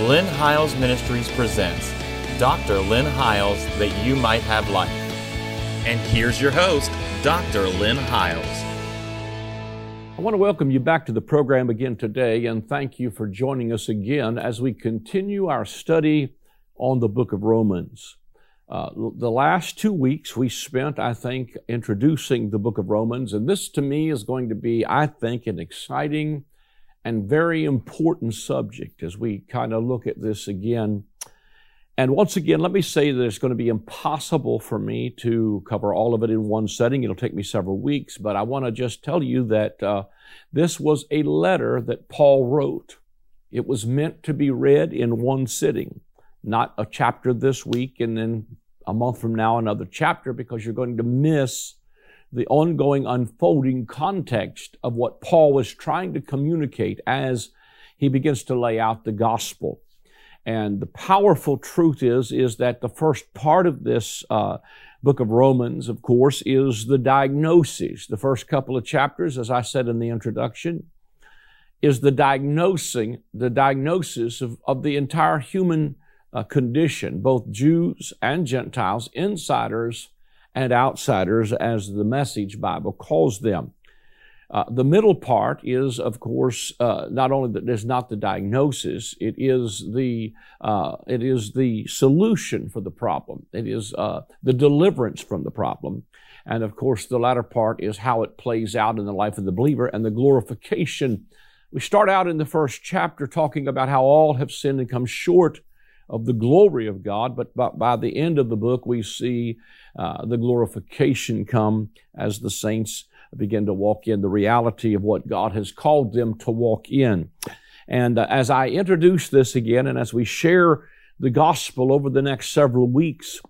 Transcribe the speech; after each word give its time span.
Lynn 0.00 0.26
Hiles 0.26 0.74
Ministries 0.74 1.30
presents 1.30 1.94
Dr. 2.40 2.80
Lynn 2.80 3.06
Hiles 3.06 3.64
That 3.78 4.04
You 4.04 4.16
Might 4.16 4.42
Have 4.42 4.68
Life. 4.68 4.90
And 5.86 6.00
here's 6.00 6.42
your 6.42 6.50
host, 6.50 6.90
Dr. 7.22 7.68
Lynn 7.68 7.96
Hiles. 7.96 8.44
I 10.18 10.20
want 10.20 10.34
to 10.34 10.38
welcome 10.38 10.72
you 10.72 10.80
back 10.80 11.06
to 11.06 11.12
the 11.12 11.20
program 11.20 11.70
again 11.70 11.94
today 11.94 12.46
and 12.46 12.68
thank 12.68 12.98
you 12.98 13.12
for 13.12 13.28
joining 13.28 13.72
us 13.72 13.88
again 13.88 14.36
as 14.36 14.60
we 14.60 14.72
continue 14.72 15.46
our 15.46 15.64
study 15.64 16.34
on 16.74 16.98
the 16.98 17.08
book 17.08 17.32
of 17.32 17.44
Romans. 17.44 18.16
Uh, 18.68 18.90
the 18.96 19.30
last 19.30 19.78
two 19.78 19.92
weeks 19.92 20.36
we 20.36 20.48
spent, 20.48 20.98
I 20.98 21.14
think, 21.14 21.56
introducing 21.68 22.50
the 22.50 22.58
book 22.58 22.78
of 22.78 22.90
Romans, 22.90 23.32
and 23.32 23.48
this 23.48 23.68
to 23.68 23.80
me 23.80 24.10
is 24.10 24.24
going 24.24 24.48
to 24.48 24.56
be, 24.56 24.84
I 24.84 25.06
think, 25.06 25.46
an 25.46 25.60
exciting 25.60 26.46
and 27.04 27.28
very 27.28 27.64
important 27.64 28.34
subject 28.34 29.02
as 29.02 29.18
we 29.18 29.40
kind 29.48 29.72
of 29.72 29.84
look 29.84 30.06
at 30.06 30.20
this 30.20 30.48
again. 30.48 31.04
And 31.96 32.16
once 32.16 32.36
again, 32.36 32.58
let 32.58 32.72
me 32.72 32.82
say 32.82 33.12
that 33.12 33.22
it's 33.22 33.38
going 33.38 33.52
to 33.52 33.56
be 33.56 33.68
impossible 33.68 34.58
for 34.58 34.78
me 34.78 35.10
to 35.18 35.62
cover 35.68 35.94
all 35.94 36.12
of 36.12 36.24
it 36.24 36.30
in 36.30 36.48
one 36.48 36.66
setting. 36.66 37.04
It'll 37.04 37.14
take 37.14 37.34
me 37.34 37.44
several 37.44 37.78
weeks, 37.78 38.18
but 38.18 38.34
I 38.34 38.42
want 38.42 38.64
to 38.64 38.72
just 38.72 39.04
tell 39.04 39.22
you 39.22 39.46
that 39.46 39.80
uh, 39.80 40.04
this 40.52 40.80
was 40.80 41.04
a 41.10 41.22
letter 41.22 41.80
that 41.82 42.08
Paul 42.08 42.46
wrote. 42.46 42.96
It 43.52 43.66
was 43.68 43.86
meant 43.86 44.24
to 44.24 44.34
be 44.34 44.50
read 44.50 44.92
in 44.92 45.20
one 45.20 45.46
sitting, 45.46 46.00
not 46.42 46.74
a 46.76 46.84
chapter 46.84 47.32
this 47.32 47.64
week 47.64 48.00
and 48.00 48.18
then 48.18 48.46
a 48.86 48.92
month 48.92 49.20
from 49.20 49.34
now 49.34 49.58
another 49.58 49.86
chapter, 49.88 50.32
because 50.32 50.64
you're 50.64 50.74
going 50.74 50.96
to 50.96 51.04
miss 51.04 51.74
the 52.34 52.46
ongoing 52.48 53.06
unfolding 53.06 53.86
context 53.86 54.76
of 54.82 54.94
what 54.94 55.20
Paul 55.20 55.52
was 55.52 55.72
trying 55.72 56.12
to 56.14 56.20
communicate 56.20 57.00
as 57.06 57.50
he 57.96 58.08
begins 58.08 58.42
to 58.44 58.58
lay 58.58 58.78
out 58.78 59.04
the 59.04 59.12
gospel. 59.12 59.80
And 60.44 60.80
the 60.80 60.86
powerful 60.86 61.56
truth 61.56 62.02
is, 62.02 62.32
is 62.32 62.56
that 62.56 62.80
the 62.80 62.88
first 62.88 63.32
part 63.32 63.66
of 63.66 63.84
this 63.84 64.24
uh, 64.28 64.58
book 65.02 65.20
of 65.20 65.30
Romans, 65.30 65.88
of 65.88 66.02
course, 66.02 66.42
is 66.44 66.86
the 66.86 66.98
diagnosis. 66.98 68.06
The 68.06 68.16
first 68.16 68.48
couple 68.48 68.76
of 68.76 68.84
chapters, 68.84 69.38
as 69.38 69.50
I 69.50 69.62
said 69.62 69.88
in 69.88 70.00
the 70.00 70.08
introduction, 70.08 70.90
is 71.80 72.00
the 72.00 72.10
diagnosing, 72.10 73.22
the 73.32 73.50
diagnosis 73.50 74.40
of, 74.40 74.58
of 74.66 74.82
the 74.82 74.96
entire 74.96 75.38
human 75.38 75.96
uh, 76.32 76.42
condition, 76.42 77.20
both 77.20 77.50
Jews 77.50 78.12
and 78.20 78.46
Gentiles, 78.46 79.08
insiders 79.12 80.08
and 80.54 80.72
outsiders, 80.72 81.52
as 81.52 81.92
the 81.92 82.04
Message 82.04 82.60
Bible 82.60 82.92
calls 82.92 83.40
them. 83.40 83.72
Uh, 84.50 84.64
the 84.70 84.84
middle 84.84 85.14
part 85.14 85.60
is, 85.64 85.98
of 85.98 86.20
course, 86.20 86.72
uh, 86.78 87.06
not 87.10 87.32
only 87.32 87.50
that 87.52 87.68
is 87.68 87.84
not 87.84 88.08
the 88.08 88.16
diagnosis, 88.16 89.14
it 89.20 89.34
is 89.36 89.84
the 89.94 90.32
uh, 90.60 90.96
it 91.08 91.22
is 91.22 91.52
the 91.52 91.86
solution 91.88 92.68
for 92.68 92.80
the 92.80 92.90
problem. 92.90 93.46
It 93.52 93.66
is 93.66 93.92
uh, 93.94 94.20
the 94.42 94.52
deliverance 94.52 95.20
from 95.20 95.42
the 95.42 95.50
problem, 95.50 96.04
and 96.46 96.62
of 96.62 96.76
course, 96.76 97.06
the 97.06 97.18
latter 97.18 97.42
part 97.42 97.82
is 97.82 97.98
how 97.98 98.22
it 98.22 98.38
plays 98.38 98.76
out 98.76 98.98
in 98.98 99.06
the 99.06 99.12
life 99.12 99.38
of 99.38 99.44
the 99.44 99.52
believer 99.52 99.86
and 99.86 100.04
the 100.04 100.10
glorification. 100.10 101.26
We 101.72 101.80
start 101.80 102.08
out 102.08 102.28
in 102.28 102.36
the 102.36 102.46
first 102.46 102.82
chapter 102.82 103.26
talking 103.26 103.66
about 103.66 103.88
how 103.88 104.04
all 104.04 104.34
have 104.34 104.52
sinned 104.52 104.78
and 104.78 104.88
come 104.88 105.06
short 105.06 105.60
of 106.08 106.26
the 106.26 106.32
glory 106.32 106.86
of 106.86 107.02
God, 107.02 107.36
but 107.36 107.54
by, 107.56 107.70
by 107.70 107.96
the 107.96 108.16
end 108.16 108.38
of 108.38 108.48
the 108.48 108.56
book, 108.56 108.86
we 108.86 109.02
see 109.02 109.58
uh, 109.98 110.24
the 110.26 110.36
glorification 110.36 111.44
come 111.44 111.90
as 112.16 112.40
the 112.40 112.50
saints 112.50 113.04
begin 113.36 113.66
to 113.66 113.72
walk 113.72 114.06
in 114.06 114.20
the 114.20 114.28
reality 114.28 114.94
of 114.94 115.02
what 115.02 115.26
God 115.26 115.52
has 115.52 115.72
called 115.72 116.12
them 116.12 116.38
to 116.38 116.50
walk 116.50 116.88
in. 116.90 117.30
And 117.88 118.18
uh, 118.18 118.26
as 118.28 118.50
I 118.50 118.68
introduce 118.68 119.28
this 119.28 119.56
again, 119.56 119.86
and 119.86 119.98
as 119.98 120.14
we 120.14 120.24
share 120.24 120.88
the 121.18 121.30
gospel 121.30 121.92
over 121.92 122.10
the 122.10 122.22
next 122.22 122.50
several 122.50 122.88
weeks, 122.88 123.40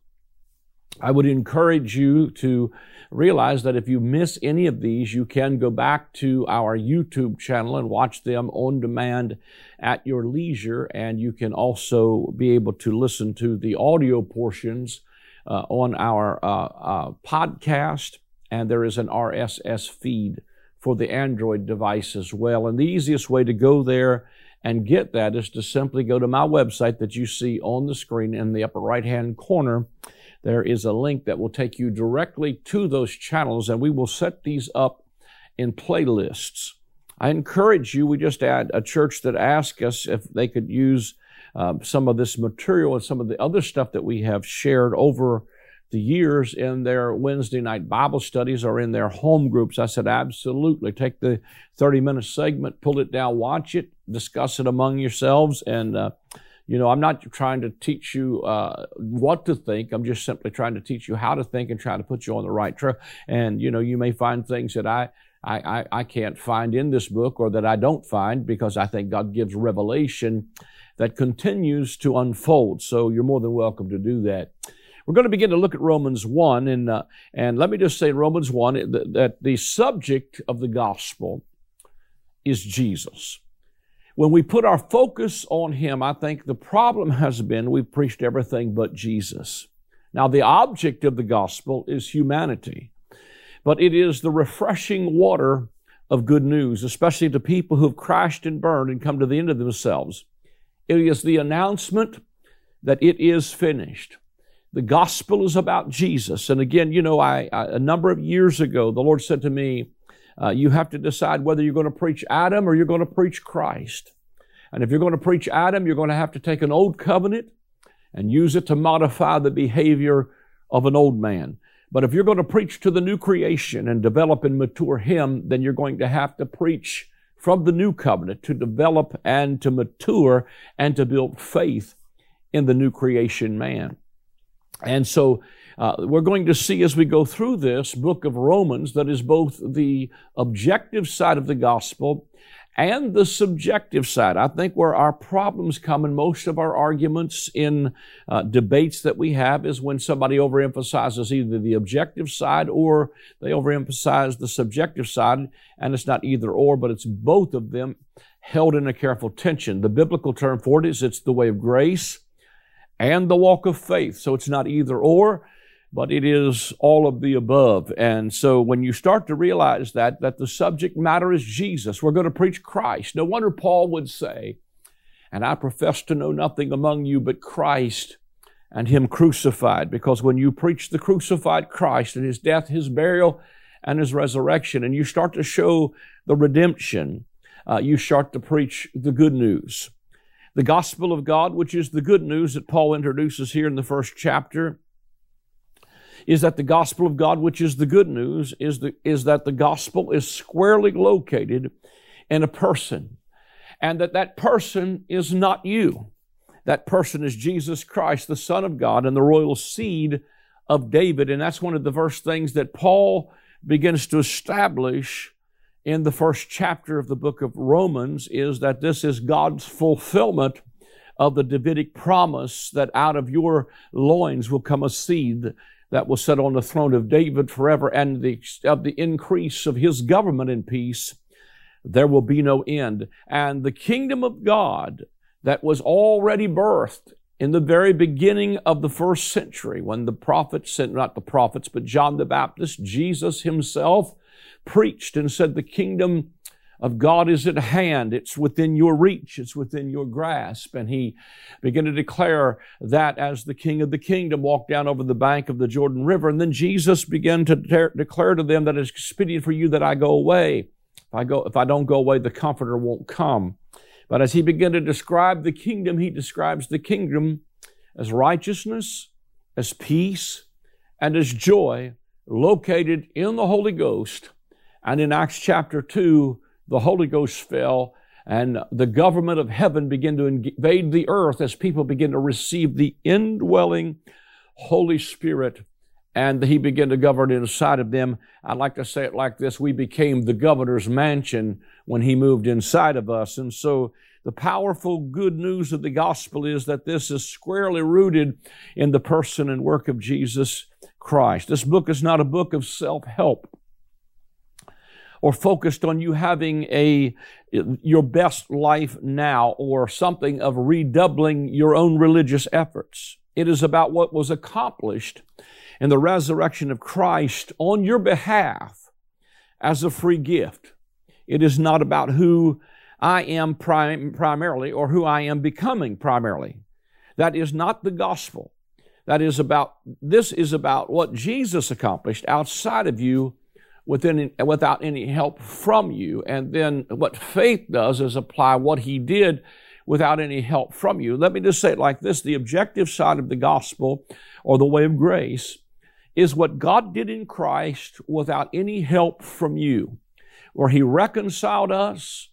I 1.01 1.11
would 1.11 1.27
encourage 1.27 1.97
you 1.97 2.31
to 2.31 2.73
realize 3.15 3.63
that 3.63 3.77
if 3.77 3.89
you 3.89 4.01
miss 4.01 4.39
any 4.43 4.67
of 4.67 4.81
these, 4.81 5.15
you 5.15 5.25
can 5.25 5.59
go 5.59 5.71
back 5.71 6.13
to 6.15 6.45
our 6.49 6.77
YouTube 6.77 7.39
channel 7.39 7.77
and 7.77 7.89
watch 7.89 8.25
them 8.25 8.51
on 8.51 8.81
demand 8.81 9.39
at 9.79 10.05
your 10.05 10.27
leisure. 10.27 10.87
And 10.87 11.21
you 11.21 11.33
can 11.33 11.55
also 11.55 12.35
be 12.37 12.51
able 12.51 12.73
to 12.75 12.99
listen 12.99 13.33
to 13.35 13.57
the 13.57 13.77
audio 13.77 14.21
portions 14.21 15.01
uh, 15.47 15.63
on 15.69 15.95
our 15.95 16.45
uh, 16.45 16.65
uh, 16.65 17.13
podcast. 17.25 18.19
And 18.51 18.69
there 18.69 18.85
is 18.85 18.99
an 18.99 19.07
RSS 19.07 19.89
feed 19.89 20.43
for 20.81 20.97
the 20.97 21.11
Android 21.11 21.67
device 21.67 22.17
as 22.17 22.35
well. 22.35 22.67
And 22.67 22.79
the 22.79 22.85
easiest 22.85 23.31
way 23.31 23.45
to 23.45 23.53
go 23.53 23.85
there 23.85 24.29
and 24.65 24.87
get 24.87 25.13
that 25.13 25.37
is 25.37 25.49
to 25.51 25.63
simply 25.63 26.03
go 26.03 26.19
to 26.19 26.27
my 26.27 26.47
website 26.47 26.99
that 26.99 27.15
you 27.15 27.27
see 27.27 27.61
on 27.61 27.87
the 27.87 27.95
screen 27.95 28.35
in 28.35 28.53
the 28.53 28.65
upper 28.65 28.81
right 28.81 29.05
hand 29.05 29.37
corner 29.37 29.87
there 30.45 30.63
is 30.63 30.85
a 30.85 30.93
link 30.93 31.25
that 31.25 31.39
will 31.39 31.51
take 31.51 31.79
you 31.79 31.91
directly 31.91 32.55
to 32.67 32.87
those 32.87 33.11
channels, 33.11 33.69
and 33.69 33.81
we 33.81 33.91
will 33.91 34.07
set 34.07 34.45
these 34.45 34.71
up 34.75 35.03
in 35.57 35.73
playlists. 35.73 36.73
I 37.19 37.31
encourage 37.31 37.95
you, 37.95 38.07
we 38.07 38.19
just 38.19 38.41
had 38.41 38.71
a 38.75 38.83
church 38.83 39.23
that 39.23 39.37
asked 39.37 39.83
us 39.83 40.07
if 40.07 40.25
they 40.25 40.47
could 40.47 40.69
use 40.69 41.15
um, 41.55 41.83
some 41.83 42.09
of 42.09 42.17
this 42.17 42.37
material 42.37 42.95
and 42.95 43.03
some 43.03 43.21
of 43.21 43.29
the 43.29 43.41
other 43.41 43.63
stuff 43.63 43.93
that 43.93 44.05
we 44.05 44.23
have 44.23 44.47
shared 44.47 44.93
over 44.95 45.45
the 45.91 46.01
years 46.01 46.53
in 46.53 46.83
their 46.83 47.15
Wednesday 47.15 47.61
night 47.61 47.89
Bible 47.89 48.19
studies 48.21 48.65
or 48.65 48.81
in 48.81 48.93
their 48.93 49.09
home 49.09 49.49
groups. 49.49 49.79
I 49.79 49.87
said, 49.87 50.09
absolutely. 50.09 50.91
Take 50.93 51.21
the 51.21 51.41
30 51.77 52.01
minute 52.01 52.25
segment, 52.25 52.81
pull 52.81 52.99
it 52.99 53.13
down, 53.13 53.37
watch 53.39 53.75
it, 53.77 53.91
discuss 54.11 54.59
it 54.59 54.67
among 54.67 54.99
yourselves, 54.99 55.63
and 55.63 55.97
uh, 55.97 56.11
you 56.67 56.79
know, 56.79 56.89
I'm 56.89 57.01
not 57.01 57.21
trying 57.33 57.61
to 57.61 57.71
teach 57.71 58.15
you 58.15 58.43
uh, 58.43 58.87
what 58.97 59.45
to 59.47 59.55
think. 59.55 59.93
I'm 59.93 60.05
just 60.05 60.25
simply 60.25 60.51
trying 60.51 60.75
to 60.75 60.81
teach 60.81 61.09
you 61.09 61.15
how 61.15 61.35
to 61.35 61.45
think 61.45 61.71
and 61.71 61.79
try 61.79 61.97
to 61.97 62.03
put 62.03 62.27
you 62.27 62.37
on 62.37 62.45
the 62.45 62.51
right 62.51 62.77
track. 62.77 62.97
And 63.29 63.61
you 63.61 63.71
know, 63.71 63.81
you 63.81 63.99
may 63.99 64.13
find 64.13 64.47
things 64.47 64.75
that 64.75 64.87
I, 64.87 65.11
I, 65.43 65.85
I 65.93 66.05
can't 66.05 66.39
find 66.39 66.75
in 66.75 66.91
this 66.91 67.09
book 67.09 67.39
or 67.39 67.51
that 67.51 67.67
I 67.67 67.77
don't 67.77 68.07
find 68.07 68.47
because 68.47 68.77
I 68.77 68.87
think 68.87 69.11
God 69.11 69.35
gives 69.35 69.55
revelation 69.55 70.49
that 70.97 71.17
continues 71.17 71.97
to 71.99 72.19
unfold. 72.19 72.81
So 72.81 73.11
you're 73.11 73.25
more 73.25 73.41
than 73.41 73.53
welcome 73.53 73.91
to 73.91 73.99
do 73.99 74.23
that. 74.23 74.53
We're 75.07 75.15
going 75.15 75.25
to 75.25 75.31
begin 75.31 75.51
to 75.51 75.57
look 75.57 75.75
at 75.75 75.83
Romans 75.83 76.25
1, 76.25 76.67
and, 76.67 76.89
uh, 76.89 77.03
and 77.35 77.59
let 77.59 77.69
me 77.69 77.77
just 77.77 77.99
say 77.99 78.09
in 78.09 78.17
Romans 78.17 78.51
1 78.51 78.75
that 79.13 79.37
the 79.43 79.57
subject 79.59 80.41
of 80.49 80.61
the 80.61 80.69
gospel 80.69 81.43
is 82.43 82.65
Jesus. 82.65 83.41
When 84.17 84.31
we 84.31 84.43
put 84.43 84.65
our 84.65 84.79
focus 84.79 85.45
on 85.51 85.73
Him, 85.73 86.03
I 86.03 86.13
think 86.13 86.45
the 86.45 86.55
problem 86.55 87.11
has 87.11 87.43
been 87.43 87.71
we've 87.71 87.91
preached 87.91 88.23
everything 88.23 88.75
but 88.75 88.95
Jesus. 88.95 89.67
Now, 90.13 90.29
the 90.29 90.43
object 90.43 91.05
of 91.05 91.17
the 91.17 91.25
gospel 91.25 91.85
is 91.89 92.11
humanity, 92.11 92.93
but 93.65 93.81
it 93.81 93.93
is 93.93 94.21
the 94.21 94.31
refreshing 94.31 95.15
water 95.15 95.69
of 96.09 96.27
good 96.27 96.45
news, 96.45 96.85
especially 96.85 97.29
to 97.31 97.41
people 97.41 97.77
who 97.77 97.89
have 97.89 97.97
crashed 97.97 98.47
and 98.47 98.61
burned 98.61 98.91
and 98.91 99.03
come 99.03 99.19
to 99.19 99.27
the 99.27 99.39
end 99.39 99.51
of 99.51 99.59
themselves. 99.59 100.25
It 100.87 101.01
is 101.01 101.23
the 101.23 101.39
announcement 101.39 102.23
that 102.85 103.03
it 103.03 103.19
is 103.19 103.53
finished. 103.53 104.19
The 104.73 104.83
gospel 104.83 105.45
is 105.45 105.57
about 105.57 105.89
Jesus. 105.89 106.51
And 106.51 106.61
again, 106.61 106.93
you 106.93 107.03
know, 107.03 107.19
I, 107.19 107.49
I 107.53 107.65
a 107.67 107.79
number 107.79 108.11
of 108.11 108.21
years 108.21 108.61
ago, 108.61 108.93
the 108.93 109.01
Lord 109.01 109.23
said 109.23 109.43
to 109.43 109.51
me, 109.51 109.91
uh, 110.41 110.51
you 110.51 110.71
have 110.71 110.91
to 110.91 110.99
decide 110.99 111.45
whether 111.45 111.63
you're 111.63 111.75
going 111.75 111.85
to 111.85 111.91
preach 111.91 112.25
Adam 112.29 112.69
or 112.69 112.75
you're 112.75 112.85
going 112.85 113.01
to 113.01 113.07
preach 113.07 113.45
Christ. 113.45 114.13
And 114.73 114.83
if 114.83 114.91
you're 114.91 114.99
going 114.99 115.13
to 115.13 115.19
preach 115.19 115.49
Adam, 115.49 115.87
you're 115.87 115.97
going 115.97 116.09
to 116.09 116.17
have 116.17 116.33
to 116.33 116.41
take 116.41 116.63
an 116.63 116.73
old 116.73 116.99
covenant 116.99 117.53
and 118.13 118.33
use 118.33 118.57
it 118.57 118.67
to 118.67 118.77
modify 118.77 119.39
the 119.39 119.51
behavior 119.51 120.29
of 120.71 120.87
an 120.87 120.97
old 120.97 121.19
man. 121.19 121.59
But 121.93 122.03
if 122.03 122.13
you're 122.13 122.25
going 122.25 122.39
to 122.39 122.45
preach 122.45 122.81
to 122.81 122.91
the 122.91 123.01
new 123.01 123.17
creation 123.17 123.87
and 123.87 124.03
develop 124.03 124.43
and 124.43 124.59
mature 124.59 124.99
him, 124.99 125.49
then 125.49 125.63
you're 125.63 125.73
going 125.73 125.99
to 125.99 126.09
have 126.09 126.37
to 126.39 126.47
preach 126.47 127.09
from 127.37 127.65
the 127.65 127.73
new 127.73 127.93
covenant 127.93 128.43
to 128.43 128.55
develop 128.55 129.21
and 129.25 129.63
to 129.63 129.71
mature 129.71 130.47
and 130.77 130.97
to 130.97 131.07
build 131.07 131.41
faith 131.41 131.95
in 132.53 132.67
the 132.67 132.75
new 132.75 132.91
creation 132.91 133.59
man. 133.59 133.97
And 134.83 135.07
so 135.07 135.43
uh, 135.79 135.95
we're 135.99 136.21
going 136.21 136.47
to 136.47 136.55
see 136.55 136.83
as 136.83 136.97
we 136.97 137.05
go 137.05 137.25
through 137.25 137.57
this 137.57 137.95
book 137.95 138.25
of 138.25 138.37
Romans 138.37 138.93
that 138.95 139.09
is 139.09 139.23
both 139.23 139.61
the 139.63 140.11
objective 140.37 141.09
side 141.09 141.39
of 141.39 141.47
the 141.47 141.55
gospel 141.55 142.29
and 142.77 143.15
the 143.15 143.25
subjective 143.25 144.07
side. 144.07 144.37
I 144.37 144.49
think 144.49 144.75
where 144.75 144.95
our 144.95 145.13
problems 145.13 145.79
come 145.79 146.05
in 146.05 146.15
most 146.15 146.47
of 146.47 146.59
our 146.59 146.77
arguments 146.77 147.49
in 147.55 147.95
uh, 148.29 148.43
debates 148.43 149.03
that 149.03 149.17
we 149.17 149.35
have 149.35 149.65
is 149.65 149.81
when 149.81 149.99
somebody 149.99 150.39
overemphasizes 150.39 151.31
either 151.31 151.59
the 151.59 151.75
objective 151.75 152.31
side 152.31 152.69
or 152.69 153.13
they 153.41 153.51
overemphasize 153.51 154.39
the 154.39 154.49
subjective 154.49 155.09
side, 155.09 155.49
and 155.79 155.95
it's 155.95 156.07
not 156.07 156.25
either 156.25 156.51
or, 156.51 156.77
but 156.77 156.91
it's 156.91 157.05
both 157.05 157.55
of 157.55 157.71
them 157.71 157.97
held 158.41 158.75
in 158.75 158.87
a 158.87 158.93
careful 158.93 159.31
tension. 159.31 159.81
The 159.81 159.89
biblical 159.89 160.35
term 160.35 160.59
for 160.59 160.81
it 160.81 160.87
is 160.87 161.03
it's 161.03 161.21
the 161.21 161.33
way 161.33 161.49
of 161.49 161.61
grace 161.61 162.19
and 162.99 163.31
the 163.31 163.37
walk 163.37 163.67
of 163.67 163.79
faith. 163.79 164.19
So 164.19 164.35
it's 164.35 164.49
not 164.49 164.67
either 164.67 164.99
or, 164.99 165.49
but 165.95 166.11
it 166.11 166.25
is 166.25 166.73
all 166.81 167.07
of 167.07 167.21
the 167.21 167.35
above. 167.35 167.93
And 167.97 168.35
so 168.35 168.61
when 168.61 168.83
you 168.83 168.93
start 168.93 169.29
to 169.29 169.37
realize 169.37 169.93
that, 169.93 170.21
that 170.21 170.39
the 170.39 170.49
subject 170.49 170.97
matter 170.97 171.33
is 171.33 171.45
Jesus, 171.45 172.03
we're 172.03 172.11
going 172.11 172.25
to 172.25 172.33
preach 172.33 172.65
Christ. 172.65 173.15
No 173.15 173.25
wonder 173.25 173.53
Paul 173.53 173.89
would 173.93 174.11
say, 174.11 174.59
and 175.31 175.47
I 175.47 175.55
profess 175.55 176.03
to 176.03 176.17
know 176.17 176.33
nothing 176.33 176.73
among 176.73 177.05
you 177.05 177.21
but 177.21 177.41
Christ 177.41 178.17
and 178.73 178.89
Him 178.89 179.07
crucified. 179.07 179.89
Because 179.89 180.21
when 180.21 180.37
you 180.37 180.51
preach 180.51 180.91
the 180.91 180.99
crucified 180.99 181.69
Christ 181.69 182.17
and 182.17 182.25
His 182.27 182.41
death, 182.41 182.67
His 182.67 182.89
burial, 182.89 183.41
and 183.85 184.01
His 184.01 184.13
resurrection, 184.13 184.83
and 184.83 184.97
you 184.97 185.05
start 185.05 185.33
to 185.35 185.45
show 185.45 185.95
the 186.27 186.35
redemption, 186.35 187.25
uh, 187.71 187.79
you 187.79 187.97
start 187.97 188.33
to 188.33 188.41
preach 188.41 188.89
the 188.97 189.13
good 189.13 189.33
news. 189.33 189.91
The 190.57 190.65
gospel 190.65 191.13
of 191.13 191.23
God, 191.23 191.55
which 191.55 191.73
is 191.73 191.91
the 191.91 192.03
good 192.03 192.23
news 192.23 192.55
that 192.55 192.67
Paul 192.67 192.95
introduces 192.95 193.53
here 193.53 193.69
in 193.69 193.77
the 193.77 193.83
first 193.85 194.15
chapter, 194.17 194.81
is 196.27 196.41
that 196.41 196.57
the 196.57 196.63
gospel 196.63 197.07
of 197.07 197.17
God, 197.17 197.39
which 197.39 197.61
is 197.61 197.77
the 197.77 197.87
good 197.87 198.09
news, 198.09 198.55
is, 198.59 198.79
the, 198.81 198.95
is 199.05 199.25
that 199.25 199.45
the 199.45 199.53
gospel 199.53 200.11
is 200.11 200.31
squarely 200.31 200.91
located 200.91 201.71
in 202.31 202.43
a 202.43 202.49
person, 202.49 203.19
and 203.81 204.01
that 204.01 204.13
that 204.15 204.37
person 204.37 205.05
is 205.09 205.35
not 205.35 205.65
you. 205.65 206.11
That 206.65 206.87
person 206.87 207.23
is 207.23 207.37
Jesus 207.37 207.85
Christ, 207.85 208.29
the 208.29 208.37
Son 208.37 208.65
of 208.65 208.79
God, 208.79 209.05
and 209.05 209.17
the 209.17 209.23
royal 209.23 209.55
seed 209.55 210.21
of 210.69 210.91
David. 210.91 211.29
And 211.29 211.41
that's 211.41 211.61
one 211.61 211.75
of 211.75 211.85
the 211.85 211.93
first 211.93 212.25
things 212.25 212.55
that 212.55 212.73
Paul 212.73 213.33
begins 213.67 214.07
to 214.09 214.19
establish 214.19 215.35
in 215.85 216.03
the 216.03 216.13
first 216.13 216.49
chapter 216.49 216.99
of 216.99 217.09
the 217.09 217.17
book 217.17 217.43
of 217.43 217.57
Romans 217.57 218.29
is 218.29 218.61
that 218.61 218.81
this 218.81 219.05
is 219.05 219.21
God's 219.21 219.67
fulfillment 219.67 220.63
of 221.19 221.35
the 221.35 221.43
Davidic 221.43 221.95
promise 221.95 222.71
that 222.71 222.91
out 222.95 223.17
of 223.17 223.31
your 223.31 223.69
loins 223.93 224.51
will 224.51 224.61
come 224.61 224.83
a 224.83 224.89
seed 224.89 225.53
that 225.91 226.09
will 226.09 226.17
sit 226.17 226.39
on 226.39 226.55
the 226.55 226.63
throne 226.63 226.95
of 226.95 227.09
David 227.09 227.51
forever 227.51 227.89
and 227.89 228.23
the, 228.23 228.41
of 228.65 228.83
the 228.83 228.99
increase 229.01 229.67
of 229.67 229.77
his 229.77 230.03
government 230.03 230.51
in 230.51 230.63
peace 230.63 231.15
there 231.85 232.07
will 232.07 232.23
be 232.23 232.43
no 232.43 232.63
end. 232.63 233.09
And 233.29 233.63
the 233.63 233.73
kingdom 233.73 234.25
of 234.25 234.43
God 234.43 235.05
that 235.43 235.63
was 235.63 235.81
already 235.81 236.49
birthed 236.49 237.13
in 237.39 237.51
the 237.51 237.61
very 237.61 237.93
beginning 237.93 238.57
of 238.65 238.81
the 238.81 238.89
first 238.89 239.29
century 239.29 239.83
when 239.83 240.07
the 240.07 240.13
prophets, 240.13 240.79
not 240.79 241.15
the 241.15 241.21
prophets, 241.21 241.69
but 241.69 241.85
John 241.85 242.17
the 242.17 242.25
Baptist, 242.25 242.83
Jesus 242.83 243.43
himself 243.43 244.15
preached 244.65 245.17
and 245.17 245.31
said, 245.31 245.55
the 245.55 245.63
kingdom 245.63 246.31
of 246.81 246.99
God 246.99 247.29
is 247.29 247.47
at 247.47 247.59
hand. 247.59 248.13
It's 248.13 248.37
within 248.37 248.77
your 248.77 248.97
reach. 248.97 249.39
It's 249.39 249.57
within 249.57 249.91
your 249.91 250.05
grasp. 250.05 250.75
And 250.75 250.89
he 250.89 251.15
began 251.61 251.85
to 251.85 251.93
declare 251.93 252.59
that 252.81 253.19
as 253.19 253.45
the 253.45 253.55
king 253.55 253.81
of 253.81 253.91
the 253.91 253.99
kingdom 253.99 254.43
walked 254.43 254.69
down 254.69 254.89
over 254.89 255.03
the 255.03 255.15
bank 255.15 255.49
of 255.49 255.59
the 255.59 255.69
Jordan 255.69 256.05
River. 256.05 256.29
And 256.29 256.41
then 256.41 256.53
Jesus 256.53 257.05
began 257.05 257.45
to 257.45 257.57
de- 257.57 257.91
declare 257.97 258.35
to 258.35 258.43
them 258.43 258.65
that 258.65 258.77
it's 258.77 258.91
expedient 258.91 259.45
for 259.45 259.53
you 259.53 259.69
that 259.69 259.83
I 259.83 259.95
go 259.95 260.11
away. 260.11 260.69
If 260.97 261.15
I 261.15 261.25
go, 261.25 261.45
if 261.45 261.57
I 261.57 261.65
don't 261.65 261.87
go 261.87 261.97
away, 261.97 262.19
the 262.19 262.31
comforter 262.31 262.77
won't 262.77 263.07
come. 263.07 263.57
But 264.09 264.21
as 264.21 264.33
he 264.33 264.43
began 264.43 264.73
to 264.73 264.81
describe 264.81 265.43
the 265.43 265.53
kingdom, 265.53 265.99
he 265.99 266.11
describes 266.11 266.69
the 266.69 266.79
kingdom 266.79 267.41
as 267.97 268.13
righteousness, 268.13 269.11
as 269.57 269.73
peace, 269.73 270.45
and 271.01 271.17
as 271.17 271.33
joy 271.33 271.95
located 272.27 273.07
in 273.15 273.37
the 273.37 273.47
Holy 273.47 273.73
Ghost. 273.73 274.31
And 274.85 275.01
in 275.01 275.13
Acts 275.13 275.39
chapter 275.39 275.81
2, 275.81 276.41
the 276.69 276.81
Holy 276.81 277.07
Ghost 277.07 277.49
fell 277.49 277.95
and 278.27 278.59
the 278.73 278.87
government 278.87 279.39
of 279.39 279.51
heaven 279.51 279.89
began 279.89 280.17
to 280.17 280.27
invade 280.27 280.93
the 280.93 281.09
earth 281.09 281.41
as 281.41 281.55
people 281.55 281.85
began 281.85 282.13
to 282.13 282.19
receive 282.19 282.77
the 282.77 282.97
indwelling 283.05 283.97
Holy 284.55 284.99
Spirit 284.99 285.61
and 286.15 286.43
he 286.45 286.59
began 286.59 286.89
to 286.91 286.97
govern 286.97 287.31
inside 287.33 287.81
of 287.81 287.91
them. 287.91 288.19
I'd 288.45 288.57
like 288.57 288.77
to 288.77 288.85
say 288.85 289.05
it 289.05 289.15
like 289.15 289.37
this. 289.39 289.59
We 289.59 289.73
became 289.73 290.23
the 290.23 290.33
governor's 290.33 290.89
mansion 290.89 291.61
when 291.87 292.03
he 292.03 292.15
moved 292.15 292.47
inside 292.47 292.97
of 292.97 293.11
us. 293.11 293.37
And 293.37 293.53
so 293.53 293.93
the 294.25 294.33
powerful 294.33 295.01
good 295.01 295.37
news 295.37 295.73
of 295.73 295.83
the 295.83 295.91
gospel 295.91 296.47
is 296.47 296.67
that 296.67 296.85
this 296.85 297.11
is 297.11 297.29
squarely 297.29 297.83
rooted 297.83 298.39
in 298.77 298.93
the 298.93 299.01
person 299.01 299.51
and 299.51 299.65
work 299.65 299.89
of 299.89 299.99
Jesus 299.99 300.67
Christ. 301.01 301.49
This 301.49 301.65
book 301.65 301.89
is 301.89 302.03
not 302.03 302.21
a 302.21 302.25
book 302.25 302.55
of 302.55 302.65
self-help 302.65 303.49
or 305.25 305.33
focused 305.33 305.87
on 305.87 306.03
you 306.03 306.13
having 306.13 306.65
a 306.65 307.15
your 307.51 308.03
best 308.03 308.51
life 308.51 308.99
now 309.01 309.55
or 309.57 309.89
something 309.89 310.39
of 310.39 310.55
redoubling 310.55 311.49
your 311.49 311.75
own 311.75 311.97
religious 311.97 312.47
efforts. 312.53 313.17
It 313.35 313.49
is 313.49 313.63
about 313.63 313.91
what 313.91 314.13
was 314.13 314.31
accomplished 314.31 315.23
in 315.81 315.89
the 315.89 315.97
resurrection 315.97 316.71
of 316.71 316.79
Christ 316.79 317.53
on 317.57 317.85
your 317.85 317.99
behalf 317.99 318.91
as 319.63 319.83
a 319.83 319.89
free 319.89 320.19
gift. 320.19 320.75
It 321.27 321.43
is 321.43 321.59
not 321.59 321.81
about 321.81 322.11
who 322.11 322.61
I 323.01 323.23
am 323.23 323.55
prim- 323.55 324.13
primarily 324.13 324.73
or 324.73 324.89
who 324.89 325.07
I 325.07 325.23
am 325.23 325.41
becoming 325.41 325.97
primarily. 325.97 326.59
That 327.17 327.35
is 327.35 327.55
not 327.55 327.83
the 327.83 327.91
gospel. 327.91 328.53
That 329.07 329.23
is 329.23 329.39
about, 329.39 329.77
this 330.03 330.33
is 330.33 330.53
about 330.53 330.91
what 330.91 331.15
Jesus 331.15 331.71
accomplished 331.71 332.27
outside 332.29 332.87
of 332.87 333.01
you 333.01 333.37
within, 333.87 334.31
without 334.45 334.85
any 334.85 335.07
help 335.07 335.41
from 335.41 335.91
you. 335.91 336.23
And 336.27 336.53
then 336.53 336.87
what 336.89 337.17
faith 337.17 337.67
does 337.71 338.01
is 338.01 338.17
apply 338.17 338.57
what 338.57 338.81
he 338.81 338.99
did 338.99 339.43
without 339.87 340.21
any 340.21 340.41
help 340.41 340.73
from 340.73 341.01
you. 341.01 341.17
Let 341.17 341.33
me 341.33 341.41
just 341.41 341.61
say 341.61 341.73
it 341.73 341.79
like 341.79 342.01
this. 342.01 342.23
The 342.23 342.35
objective 342.35 342.89
side 342.89 343.19
of 343.19 343.29
the 343.29 343.37
gospel 343.37 344.05
or 344.43 344.59
the 344.59 344.65
way 344.65 344.85
of 344.85 344.97
grace 344.97 345.59
is 346.17 346.35
what 346.35 346.59
God 346.59 346.95
did 346.95 347.11
in 347.11 347.27
Christ 347.27 348.01
without 348.07 348.49
any 348.55 348.83
help 348.83 349.23
from 349.23 349.57
you, 349.57 349.99
where 350.53 350.69
He 350.69 350.81
reconciled 350.83 351.73
us, 351.73 352.31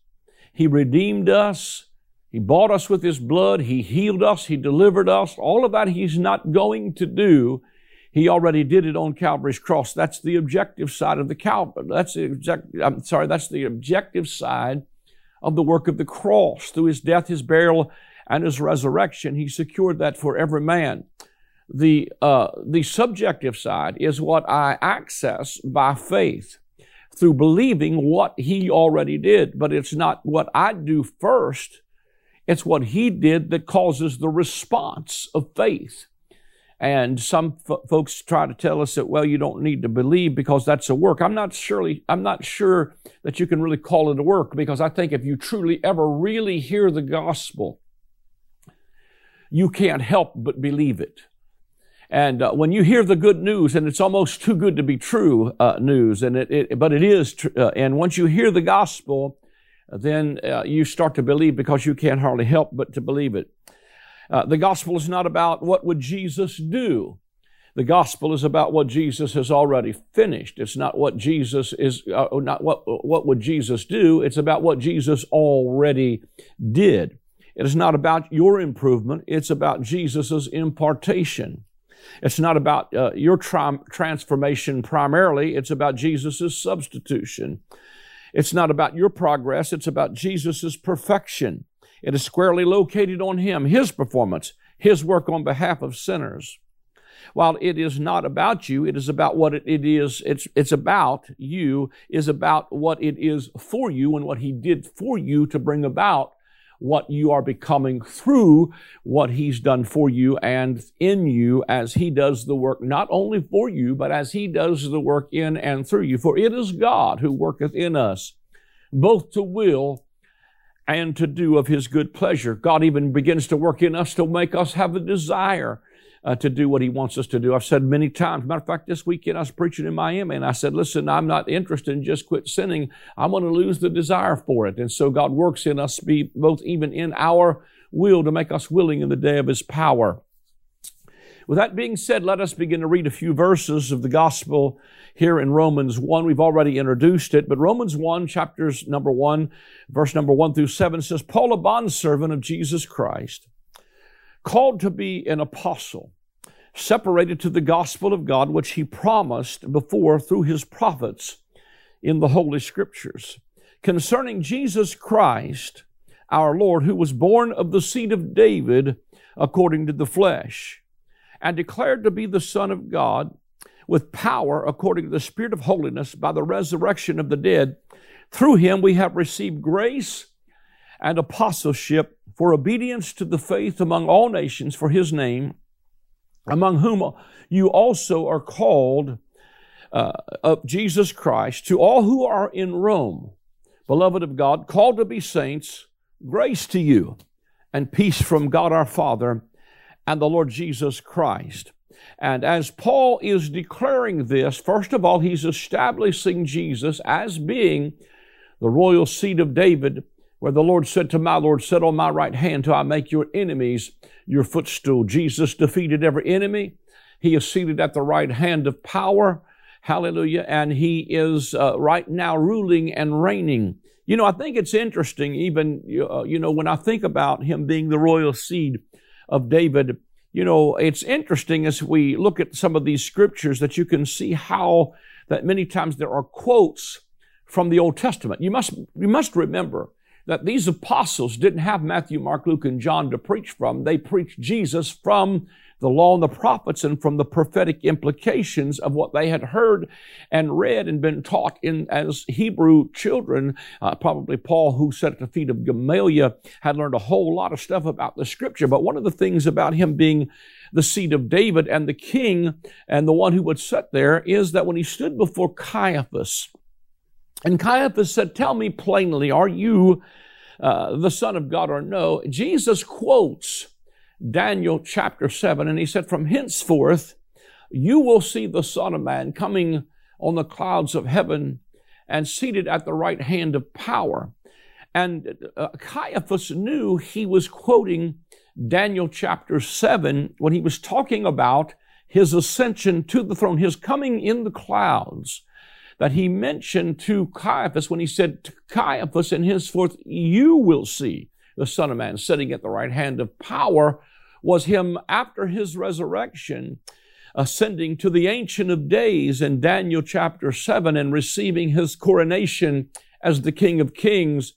He 0.53 0.67
redeemed 0.67 1.29
us, 1.29 1.87
He 2.31 2.39
bought 2.39 2.71
us 2.71 2.89
with 2.89 3.03
His 3.03 3.19
blood, 3.19 3.61
He 3.61 3.81
healed 3.81 4.23
us, 4.23 4.45
He 4.45 4.55
delivered 4.55 5.09
us. 5.09 5.35
All 5.37 5.65
of 5.65 5.71
that 5.71 5.89
He's 5.89 6.17
not 6.17 6.51
going 6.51 6.93
to 6.93 7.05
do. 7.05 7.63
He 8.11 8.27
already 8.27 8.63
did 8.63 8.85
it 8.85 8.97
on 8.97 9.13
Calvary's 9.13 9.59
cross. 9.59 9.93
That's 9.93 10.19
the 10.19 10.35
objective 10.35 10.91
side 10.91 11.17
of 11.17 11.29
the 11.29 11.35
Calvary. 11.35 11.85
That's 11.87 12.13
the 12.13 12.25
object, 12.25 12.67
I'm 12.83 13.03
sorry, 13.03 13.27
that's 13.27 13.47
the 13.47 13.63
objective 13.63 14.27
side 14.27 14.83
of 15.41 15.55
the 15.55 15.63
work 15.63 15.87
of 15.87 15.97
the 15.97 16.05
cross. 16.05 16.69
Through 16.69 16.85
His 16.85 16.99
death, 16.99 17.27
His 17.27 17.41
burial, 17.41 17.91
and 18.27 18.43
His 18.43 18.59
resurrection, 18.59 19.35
He 19.35 19.47
secured 19.47 19.97
that 19.99 20.17
for 20.17 20.37
every 20.37 20.61
man. 20.61 21.05
The, 21.73 22.11
uh, 22.21 22.49
the 22.65 22.83
subjective 22.83 23.55
side 23.55 23.95
is 23.97 24.19
what 24.19 24.47
I 24.49 24.77
access 24.81 25.57
by 25.59 25.95
faith 25.95 26.57
through 27.15 27.35
believing 27.35 28.03
what 28.03 28.33
he 28.37 28.69
already 28.69 29.17
did, 29.17 29.57
but 29.57 29.73
it's 29.73 29.93
not 29.93 30.25
what 30.25 30.49
I 30.53 30.73
do 30.73 31.03
first. 31.03 31.81
It's 32.47 32.65
what 32.65 32.85
he 32.85 33.09
did 33.09 33.51
that 33.51 33.65
causes 33.65 34.17
the 34.17 34.29
response 34.29 35.29
of 35.33 35.51
faith. 35.55 36.07
And 36.81 37.19
some 37.19 37.57
f- 37.69 37.87
folks 37.87 38.23
try 38.23 38.47
to 38.47 38.55
tell 38.55 38.81
us 38.81 38.95
that, 38.95 39.07
well, 39.07 39.23
you 39.23 39.37
don't 39.37 39.61
need 39.61 39.83
to 39.83 39.87
believe 39.87 40.33
because 40.33 40.65
that's 40.65 40.89
a 40.89 40.95
work. 40.95 41.21
I'm 41.21 41.35
not 41.35 41.53
surely, 41.53 42.03
I'm 42.09 42.23
not 42.23 42.43
sure 42.43 42.95
that 43.21 43.39
you 43.39 43.45
can 43.45 43.61
really 43.61 43.77
call 43.77 44.11
it 44.11 44.17
a 44.17 44.23
work 44.23 44.55
because 44.55 44.81
I 44.81 44.89
think 44.89 45.11
if 45.11 45.23
you 45.23 45.35
truly 45.37 45.79
ever 45.83 46.09
really 46.09 46.59
hear 46.59 46.89
the 46.89 47.03
gospel, 47.03 47.79
you 49.51 49.69
can't 49.69 50.01
help 50.01 50.33
but 50.35 50.59
believe 50.59 50.99
it. 50.99 51.21
And 52.09 52.41
uh, 52.41 52.51
when 52.53 52.71
you 52.71 52.81
hear 52.81 53.03
the 53.03 53.15
good 53.15 53.43
news, 53.43 53.75
and 53.75 53.87
it's 53.87 54.01
almost 54.01 54.41
too 54.41 54.55
good 54.55 54.75
to 54.77 54.83
be 54.83 54.97
true 54.97 55.53
uh, 55.59 55.77
news, 55.79 56.23
and 56.23 56.35
it, 56.35 56.49
it, 56.49 56.79
but 56.79 56.91
it 56.91 57.03
is, 57.03 57.35
tr- 57.35 57.49
uh, 57.55 57.69
and 57.75 57.95
once 57.95 58.17
you 58.17 58.25
hear 58.25 58.49
the 58.49 58.59
gospel, 58.59 59.37
then 59.87 60.39
uh, 60.43 60.63
you 60.65 60.83
start 60.83 61.13
to 61.15 61.21
believe 61.21 61.55
because 61.55 61.85
you 61.85 61.93
can't 61.93 62.21
hardly 62.21 62.45
help 62.45 62.69
but 62.73 62.91
to 62.93 63.01
believe 63.01 63.35
it. 63.35 63.51
Uh, 64.31 64.45
the 64.45 64.57
gospel 64.57 64.95
is 64.95 65.09
not 65.09 65.25
about 65.25 65.61
what 65.61 65.85
would 65.85 65.99
Jesus 65.99 66.57
do. 66.57 67.19
The 67.75 67.83
gospel 67.83 68.33
is 68.33 68.43
about 68.43 68.73
what 68.73 68.87
Jesus 68.87 69.33
has 69.33 69.51
already 69.51 69.93
finished. 70.13 70.57
It's 70.57 70.77
not 70.77 70.97
what 70.97 71.17
Jesus 71.17 71.73
is, 71.73 72.03
uh, 72.13 72.27
not 72.33 72.63
what, 72.63 72.83
what 72.85 73.25
would 73.25 73.39
Jesus 73.39 73.85
do. 73.85 74.21
It's 74.21 74.37
about 74.37 74.61
what 74.61 74.79
Jesus 74.79 75.23
already 75.25 76.23
did. 76.71 77.19
It 77.55 77.65
is 77.65 77.75
not 77.75 77.95
about 77.95 78.31
your 78.31 78.59
improvement. 78.59 79.23
It's 79.27 79.49
about 79.49 79.81
Jesus' 79.81 80.47
impartation. 80.47 81.65
It's 82.21 82.39
not 82.39 82.57
about 82.57 82.93
uh, 82.93 83.11
your 83.13 83.37
tra- 83.37 83.79
transformation 83.89 84.81
primarily, 84.81 85.55
it's 85.55 85.71
about 85.71 85.95
Jesus' 85.95 86.61
substitution. 86.61 87.61
It's 88.33 88.53
not 88.53 88.71
about 88.71 88.95
your 88.95 89.09
progress, 89.09 89.73
it's 89.73 89.87
about 89.87 90.13
Jesus' 90.13 90.77
perfection. 90.77 91.65
It 92.01 92.15
is 92.15 92.23
squarely 92.23 92.65
located 92.65 93.21
on 93.21 93.37
Him, 93.37 93.65
His 93.65 93.91
performance, 93.91 94.53
His 94.77 95.05
work 95.05 95.29
on 95.29 95.43
behalf 95.43 95.81
of 95.81 95.95
sinners. 95.95 96.59
While 97.33 97.57
it 97.61 97.77
is 97.77 97.99
not 97.99 98.25
about 98.25 98.67
you, 98.67 98.85
it 98.85 98.97
is 98.97 99.07
about 99.07 99.37
what 99.37 99.53
it, 99.53 99.63
it 99.65 99.85
is, 99.85 100.23
it's, 100.25 100.47
it's 100.55 100.71
about 100.71 101.25
you, 101.37 101.91
is 102.09 102.27
about 102.27 102.73
what 102.73 103.01
it 103.01 103.15
is 103.17 103.49
for 103.57 103.91
you 103.91 104.15
and 104.15 104.25
what 104.25 104.39
He 104.39 104.51
did 104.51 104.85
for 104.85 105.17
you 105.17 105.45
to 105.47 105.59
bring 105.59 105.85
about 105.85 106.33
what 106.79 107.11
you 107.11 107.29
are 107.29 107.43
becoming 107.43 108.01
through 108.01 108.73
what 109.03 109.29
He's 109.29 109.59
done 109.59 109.83
for 109.83 110.09
you 110.09 110.37
and 110.37 110.81
in 110.99 111.27
you 111.27 111.63
as 111.69 111.93
He 111.93 112.09
does 112.09 112.45
the 112.45 112.55
work, 112.55 112.81
not 112.81 113.07
only 113.11 113.39
for 113.39 113.69
you, 113.69 113.93
but 113.93 114.11
as 114.11 114.31
He 114.31 114.47
does 114.47 114.89
the 114.89 114.99
work 114.99 115.29
in 115.31 115.57
and 115.57 115.87
through 115.87 116.01
you. 116.01 116.17
For 116.17 116.37
it 116.37 116.51
is 116.53 116.71
God 116.71 117.19
who 117.19 117.31
worketh 117.31 117.75
in 117.75 117.95
us, 117.95 118.33
both 118.91 119.29
to 119.33 119.43
will 119.43 120.05
and 120.87 121.15
to 121.17 121.27
do 121.27 121.57
of 121.57 121.67
His 121.67 121.87
good 121.87 122.13
pleasure. 122.13 122.55
God 122.55 122.83
even 122.83 123.11
begins 123.11 123.47
to 123.47 123.57
work 123.57 123.81
in 123.81 123.95
us 123.95 124.13
to 124.15 124.25
make 124.25 124.55
us 124.55 124.73
have 124.73 124.95
a 124.95 124.99
desire 124.99 125.81
uh, 126.23 126.35
to 126.35 126.49
do 126.49 126.69
what 126.69 126.81
He 126.81 126.89
wants 126.89 127.17
us 127.17 127.27
to 127.27 127.39
do. 127.39 127.53
I've 127.53 127.63
said 127.63 127.83
many 127.83 128.09
times. 128.09 128.45
Matter 128.45 128.61
of 128.61 128.67
fact, 128.67 128.87
this 128.87 129.05
weekend 129.05 129.37
I 129.37 129.41
was 129.41 129.51
preaching 129.51 129.85
in 129.85 129.93
Miami 129.93 130.35
and 130.35 130.45
I 130.45 130.51
said, 130.51 130.73
listen, 130.73 131.09
I'm 131.09 131.27
not 131.27 131.49
interested 131.49 131.93
in 131.93 132.03
just 132.03 132.27
quit 132.27 132.47
sinning. 132.47 132.89
I 133.17 133.25
want 133.25 133.43
to 133.45 133.49
lose 133.49 133.79
the 133.79 133.89
desire 133.89 134.35
for 134.35 134.67
it. 134.67 134.77
And 134.77 134.91
so 134.91 135.09
God 135.09 135.31
works 135.31 135.65
in 135.65 135.79
us, 135.79 135.99
be 135.99 136.31
both 136.35 136.61
even 136.63 136.93
in 136.93 137.13
our 137.15 137.65
will 137.91 138.23
to 138.23 138.31
make 138.31 138.51
us 138.51 138.69
willing 138.71 139.01
in 139.01 139.09
the 139.09 139.15
day 139.15 139.37
of 139.37 139.47
His 139.47 139.61
power. 139.61 140.21
With 141.47 141.57
that 141.57 141.75
being 141.75 141.97
said, 141.97 142.23
let 142.23 142.39
us 142.39 142.53
begin 142.53 142.81
to 142.81 142.87
read 142.87 143.07
a 143.07 143.11
few 143.11 143.33
verses 143.33 143.91
of 143.91 144.01
the 144.01 144.09
gospel 144.09 144.79
here 145.13 145.39
in 145.39 145.51
Romans 145.51 145.99
1. 145.99 146.25
We've 146.25 146.39
already 146.39 146.77
introduced 146.77 147.33
it, 147.33 147.49
but 147.49 147.57
Romans 147.57 147.97
1, 147.97 148.27
chapters 148.27 148.87
number 148.87 149.11
1, 149.11 149.49
verse 149.89 150.13
number 150.13 150.33
1 150.33 150.53
through 150.53 150.67
7 150.67 151.01
says, 151.01 151.21
Paul, 151.21 151.53
a 151.53 151.57
bondservant 151.57 152.31
of 152.31 152.41
Jesus 152.41 152.85
Christ, 152.85 153.47
called 154.43 154.79
to 154.81 154.89
be 154.89 155.25
an 155.27 155.39
apostle, 155.39 156.11
separated 156.75 157.39
to 157.39 157.49
the 157.49 157.61
gospel 157.61 158.13
of 158.13 158.25
God, 158.25 158.49
which 158.49 158.71
he 158.71 158.83
promised 158.83 159.71
before 159.71 160.19
through 160.19 160.43
his 160.43 160.63
prophets 160.63 161.37
in 162.03 162.19
the 162.19 162.29
Holy 162.29 162.59
Scriptures, 162.59 163.39
concerning 163.81 164.41
Jesus 164.41 164.95
Christ, 164.95 165.83
our 166.29 166.55
Lord, 166.55 166.83
who 166.83 166.95
was 166.95 167.13
born 167.13 167.51
of 167.51 167.71
the 167.71 167.81
seed 167.81 168.11
of 168.11 168.33
David 168.33 168.97
according 169.35 169.87
to 169.87 169.93
the 169.93 170.05
flesh, 170.05 170.80
and 171.41 171.57
declared 171.57 172.03
to 172.03 172.11
be 172.11 172.25
the 172.25 172.39
Son 172.39 172.71
of 172.71 172.89
God 172.89 173.35
with 173.87 174.11
power 174.11 174.63
according 174.65 175.05
to 175.05 175.11
the 175.11 175.19
Spirit 175.19 175.53
of 175.53 175.61
holiness 175.61 176.15
by 176.15 176.31
the 176.31 176.43
resurrection 176.43 177.19
of 177.19 177.29
the 177.29 177.37
dead. 177.37 177.77
Through 178.31 178.55
him 178.55 178.81
we 178.81 178.93
have 178.93 179.15
received 179.15 179.61
grace 179.61 180.27
and 181.01 181.17
apostleship 181.17 182.17
for 182.35 182.53
obedience 182.53 183.11
to 183.13 183.25
the 183.25 183.39
faith 183.39 183.81
among 183.81 184.07
all 184.07 184.29
nations 184.29 184.75
for 184.75 184.89
his 184.89 185.11
name, 185.11 185.55
among 186.47 186.79
whom 186.79 187.13
you 187.49 187.67
also 187.67 188.27
are 188.27 188.39
called 188.39 189.17
uh, 189.91 190.13
of 190.43 190.65
Jesus 190.65 191.11
Christ, 191.11 191.67
to 191.67 191.79
all 191.79 192.03
who 192.03 192.25
are 192.25 192.49
in 192.49 192.73
Rome, 192.75 193.31
beloved 193.87 194.23
of 194.23 194.37
God, 194.37 194.67
called 194.67 194.97
to 194.97 195.05
be 195.05 195.19
saints, 195.19 195.87
grace 196.25 196.65
to 196.67 196.79
you 196.79 197.17
and 197.73 197.91
peace 197.91 198.21
from 198.21 198.49
God 198.49 198.71
our 198.71 198.85
Father 198.85 199.43
and 200.07 200.21
the 200.21 200.29
Lord 200.29 200.49
Jesus 200.49 200.99
Christ. 200.99 201.71
And 202.17 202.43
as 202.43 202.71
Paul 202.71 203.19
is 203.21 203.49
declaring 203.49 204.25
this, 204.25 204.57
first 204.57 204.93
of 204.93 205.05
all, 205.05 205.19
he's 205.19 205.45
establishing 205.45 206.45
Jesus 206.45 206.99
as 207.05 207.37
being 207.37 207.93
the 208.59 208.69
royal 208.69 209.05
seed 209.05 209.39
of 209.39 209.53
David, 209.53 210.03
where 210.39 210.51
the 210.51 210.63
Lord 210.63 210.87
said 210.87 211.09
to 211.11 211.19
my 211.19 211.35
Lord, 211.35 211.63
Sit 211.63 211.83
on 211.83 211.95
my 211.95 212.09
right 212.09 212.35
hand 212.35 212.63
till 212.63 212.73
I 212.73 212.83
make 212.83 213.11
your 213.11 213.27
enemies 213.33 213.91
your 214.25 214.43
footstool. 214.43 215.03
Jesus 215.03 215.55
defeated 215.55 216.03
every 216.03 216.27
enemy. 216.27 216.73
He 217.19 217.35
is 217.35 217.49
seated 217.49 217.79
at 217.79 217.93
the 217.93 218.01
right 218.01 218.31
hand 218.31 218.65
of 218.67 218.81
power. 218.83 219.41
Hallelujah. 219.81 220.45
And 220.47 220.73
he 220.73 220.99
is 221.09 221.53
uh, 221.53 221.79
right 221.79 222.07
now 222.07 222.37
ruling 222.37 222.93
and 222.93 223.21
reigning. 223.21 223.79
You 224.05 224.17
know, 224.17 224.25
I 224.25 224.31
think 224.31 224.57
it's 224.57 224.73
interesting, 224.73 225.35
even, 225.35 225.83
uh, 226.09 226.23
you 226.23 226.39
know, 226.39 226.51
when 226.51 226.67
I 226.67 226.75
think 226.75 227.03
about 227.03 227.43
him 227.43 227.65
being 227.65 227.89
the 227.89 227.99
royal 227.99 228.33
seed 228.33 228.79
of 229.31 229.49
David, 229.49 229.97
you 230.33 230.45
know, 230.45 230.75
it's 230.75 231.01
interesting 231.01 231.65
as 231.65 231.81
we 231.81 232.15
look 232.15 232.39
at 232.39 232.55
some 232.55 232.75
of 232.75 232.85
these 232.85 233.03
scriptures 233.03 233.59
that 233.59 233.77
you 233.77 233.85
can 233.85 234.05
see 234.05 234.33
how 234.33 234.93
that 235.29 235.45
many 235.45 235.65
times 235.65 235.95
there 235.95 236.11
are 236.11 236.23
quotes 236.23 236.99
from 237.45 237.69
the 237.69 237.79
Old 237.79 237.97
Testament. 237.97 238.41
You 238.41 238.51
must, 238.51 238.73
you 238.73 239.07
must 239.07 239.35
remember 239.35 239.89
that 240.25 240.45
these 240.45 240.67
apostles 240.67 241.37
didn't 241.37 241.59
have 241.59 241.83
Matthew, 241.83 242.19
Mark, 242.19 242.45
Luke, 242.45 242.65
and 242.65 242.79
John 242.79 243.09
to 243.11 243.17
preach 243.17 243.51
from. 243.51 243.83
They 243.83 243.97
preached 243.97 244.39
Jesus 244.39 244.89
from 244.89 245.47
the 245.81 245.89
law 245.89 246.13
and 246.13 246.23
the 246.23 246.27
prophets 246.27 246.83
and 246.83 247.01
from 247.01 247.17
the 247.17 247.25
prophetic 247.25 247.83
implications 247.83 248.79
of 248.79 248.93
what 248.93 249.13
they 249.13 249.29
had 249.29 249.43
heard 249.43 249.89
and 250.31 250.57
read 250.57 250.87
and 250.87 251.01
been 251.01 251.21
taught 251.23 251.59
in 251.61 251.87
as 251.89 252.23
Hebrew 252.27 252.89
children. 252.93 253.55
Uh, 253.81 253.95
probably 253.95 254.37
Paul, 254.37 254.73
who 254.73 254.91
sat 254.91 255.13
at 255.13 255.19
the 255.19 255.27
feet 255.27 255.49
of 255.49 255.65
Gamaliel, 255.65 256.35
had 256.61 256.77
learned 256.77 256.93
a 256.93 256.99
whole 256.99 257.35
lot 257.35 257.51
of 257.51 257.59
stuff 257.59 257.85
about 257.85 258.15
the 258.15 258.25
scripture. 258.25 258.67
But 258.67 258.83
one 258.83 258.95
of 258.95 259.03
the 259.03 259.11
things 259.11 259.45
about 259.45 259.73
him 259.73 259.95
being 259.95 260.29
the 260.71 260.83
seed 260.83 261.13
of 261.13 261.29
David 261.29 261.67
and 261.67 261.87
the 261.87 261.93
king 261.93 262.53
and 262.87 263.07
the 263.07 263.13
one 263.13 263.33
who 263.33 263.43
would 263.43 263.59
sit 263.59 263.85
there 263.91 264.19
is 264.19 264.51
that 264.53 264.65
when 264.65 264.77
he 264.77 264.83
stood 264.83 265.17
before 265.17 265.53
Caiaphas, 265.53 266.49
and 267.43 267.59
Caiaphas 267.59 268.13
said, 268.13 268.35
Tell 268.35 268.53
me 268.53 268.69
plainly, 268.69 269.31
are 269.31 269.47
you 269.47 270.03
uh, 270.59 270.95
the 270.95 271.09
Son 271.09 271.35
of 271.35 271.49
God 271.49 271.71
or 271.71 271.81
no? 271.81 272.21
Jesus 272.29 272.83
quotes 272.83 273.67
Daniel 274.29 274.79
chapter 274.79 275.29
7, 275.29 275.67
and 275.67 275.79
he 275.79 275.85
said, 275.85 276.07
From 276.07 276.25
henceforth 276.25 277.15
you 277.71 277.99
will 277.99 278.21
see 278.21 278.45
the 278.45 278.63
Son 278.63 278.93
of 278.93 279.01
Man 279.01 279.31
coming 279.31 279.85
on 280.19 280.35
the 280.35 280.43
clouds 280.43 280.93
of 280.93 281.05
heaven 281.05 281.59
and 282.07 282.27
seated 282.27 282.67
at 282.67 282.85
the 282.85 282.93
right 282.93 283.21
hand 283.21 283.55
of 283.55 283.73
power. 283.73 284.31
And 284.93 285.37
uh, 285.55 285.69
Caiaphas 285.77 286.51
knew 286.51 286.97
he 286.97 287.25
was 287.25 287.47
quoting 287.47 288.19
Daniel 288.67 289.07
chapter 289.07 289.59
7 289.59 290.35
when 290.37 290.53
he 290.53 290.59
was 290.59 290.77
talking 290.77 291.25
about 291.25 291.73
his 292.07 292.33
ascension 292.33 293.05
to 293.05 293.23
the 293.23 293.35
throne, 293.35 293.57
his 293.57 293.77
coming 293.77 294.19
in 294.19 294.43
the 294.43 294.51
clouds 294.51 295.43
that 295.97 296.11
he 296.11 296.27
mentioned 296.27 296.99
to 296.99 297.27
Caiaphas 297.27 297.89
when 297.89 298.01
he 298.01 298.07
said 298.07 298.43
to 298.43 298.53
Caiaphas, 298.67 299.31
and 299.31 299.45
henceforth 299.45 299.95
you 300.05 300.57
will 300.57 300.85
see 300.85 301.29
the 301.55 301.65
Son 301.65 301.89
of 301.89 301.97
Man 301.97 302.17
sitting 302.17 302.51
at 302.51 302.61
the 302.61 302.69
right 302.69 302.91
hand 302.91 303.21
of 303.21 303.37
power 303.39 304.01
was 304.41 304.65
him 304.65 304.97
after 305.07 305.47
his 305.47 305.77
resurrection 305.77 306.79
ascending 307.35 307.97
to 307.97 308.09
the 308.09 308.27
Ancient 308.27 308.69
of 308.69 308.89
Days 308.89 309.41
in 309.41 309.61
Daniel 309.61 310.01
chapter 310.01 310.51
7 310.51 310.97
and 310.97 311.13
receiving 311.13 311.69
his 311.69 311.95
coronation 311.95 312.89
as 313.23 313.41
the 313.41 313.51
King 313.51 313.79
of 313.79 313.93
Kings 313.93 314.53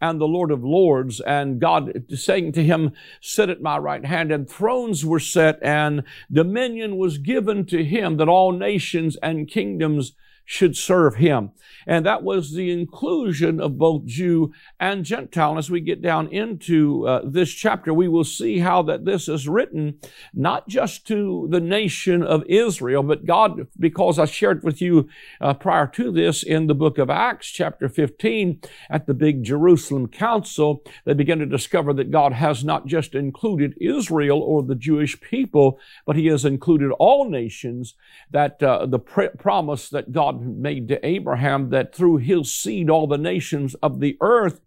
and 0.00 0.20
the 0.20 0.28
Lord 0.28 0.52
of 0.52 0.62
Lords, 0.62 1.20
and 1.20 1.60
God 1.60 2.04
saying 2.10 2.52
to 2.52 2.62
him, 2.62 2.92
Sit 3.20 3.48
at 3.50 3.60
my 3.60 3.78
right 3.78 4.04
hand, 4.04 4.30
and 4.30 4.48
thrones 4.48 5.04
were 5.04 5.18
set, 5.18 5.58
and 5.60 6.04
dominion 6.30 6.98
was 6.98 7.18
given 7.18 7.64
to 7.66 7.84
him 7.84 8.16
that 8.18 8.28
all 8.28 8.52
nations 8.52 9.16
and 9.22 9.48
kingdoms 9.48 10.12
should 10.48 10.74
serve 10.74 11.16
him. 11.16 11.50
And 11.86 12.06
that 12.06 12.22
was 12.22 12.54
the 12.54 12.70
inclusion 12.70 13.60
of 13.60 13.76
both 13.76 14.06
Jew 14.06 14.52
and 14.80 15.04
Gentile. 15.04 15.50
And 15.50 15.58
as 15.58 15.70
we 15.70 15.80
get 15.80 16.00
down 16.00 16.28
into 16.28 17.06
uh, 17.06 17.20
this 17.22 17.50
chapter, 17.50 17.92
we 17.92 18.08
will 18.08 18.24
see 18.24 18.58
how 18.58 18.82
that 18.84 19.04
this 19.04 19.28
is 19.28 19.46
written 19.46 19.98
not 20.32 20.66
just 20.66 21.06
to 21.08 21.48
the 21.50 21.60
nation 21.60 22.22
of 22.22 22.44
Israel, 22.46 23.02
but 23.02 23.26
God, 23.26 23.66
because 23.78 24.18
I 24.18 24.24
shared 24.24 24.64
with 24.64 24.80
you 24.80 25.08
uh, 25.40 25.52
prior 25.52 25.86
to 25.88 26.10
this 26.10 26.42
in 26.42 26.66
the 26.66 26.74
book 26.74 26.96
of 26.96 27.10
Acts, 27.10 27.48
chapter 27.48 27.86
15, 27.86 28.62
at 28.88 29.06
the 29.06 29.14
big 29.14 29.44
Jerusalem 29.44 30.08
council, 30.08 30.82
they 31.04 31.12
began 31.12 31.40
to 31.40 31.46
discover 31.46 31.92
that 31.92 32.10
God 32.10 32.32
has 32.32 32.64
not 32.64 32.86
just 32.86 33.14
included 33.14 33.76
Israel 33.80 34.40
or 34.40 34.62
the 34.62 34.74
Jewish 34.74 35.20
people, 35.20 35.78
but 36.06 36.16
He 36.16 36.26
has 36.28 36.46
included 36.46 36.90
all 36.92 37.28
nations. 37.28 37.94
That 38.30 38.62
uh, 38.62 38.86
the 38.86 38.98
pr- 38.98 39.36
promise 39.38 39.90
that 39.90 40.12
Made 40.42 40.88
to 40.88 41.06
Abraham 41.06 41.70
that 41.70 41.94
through 41.94 42.18
his 42.18 42.52
seed 42.52 42.90
all 42.90 43.06
the 43.06 43.18
nations 43.18 43.74
of 43.76 44.00
the 44.00 44.16
earth 44.20 44.60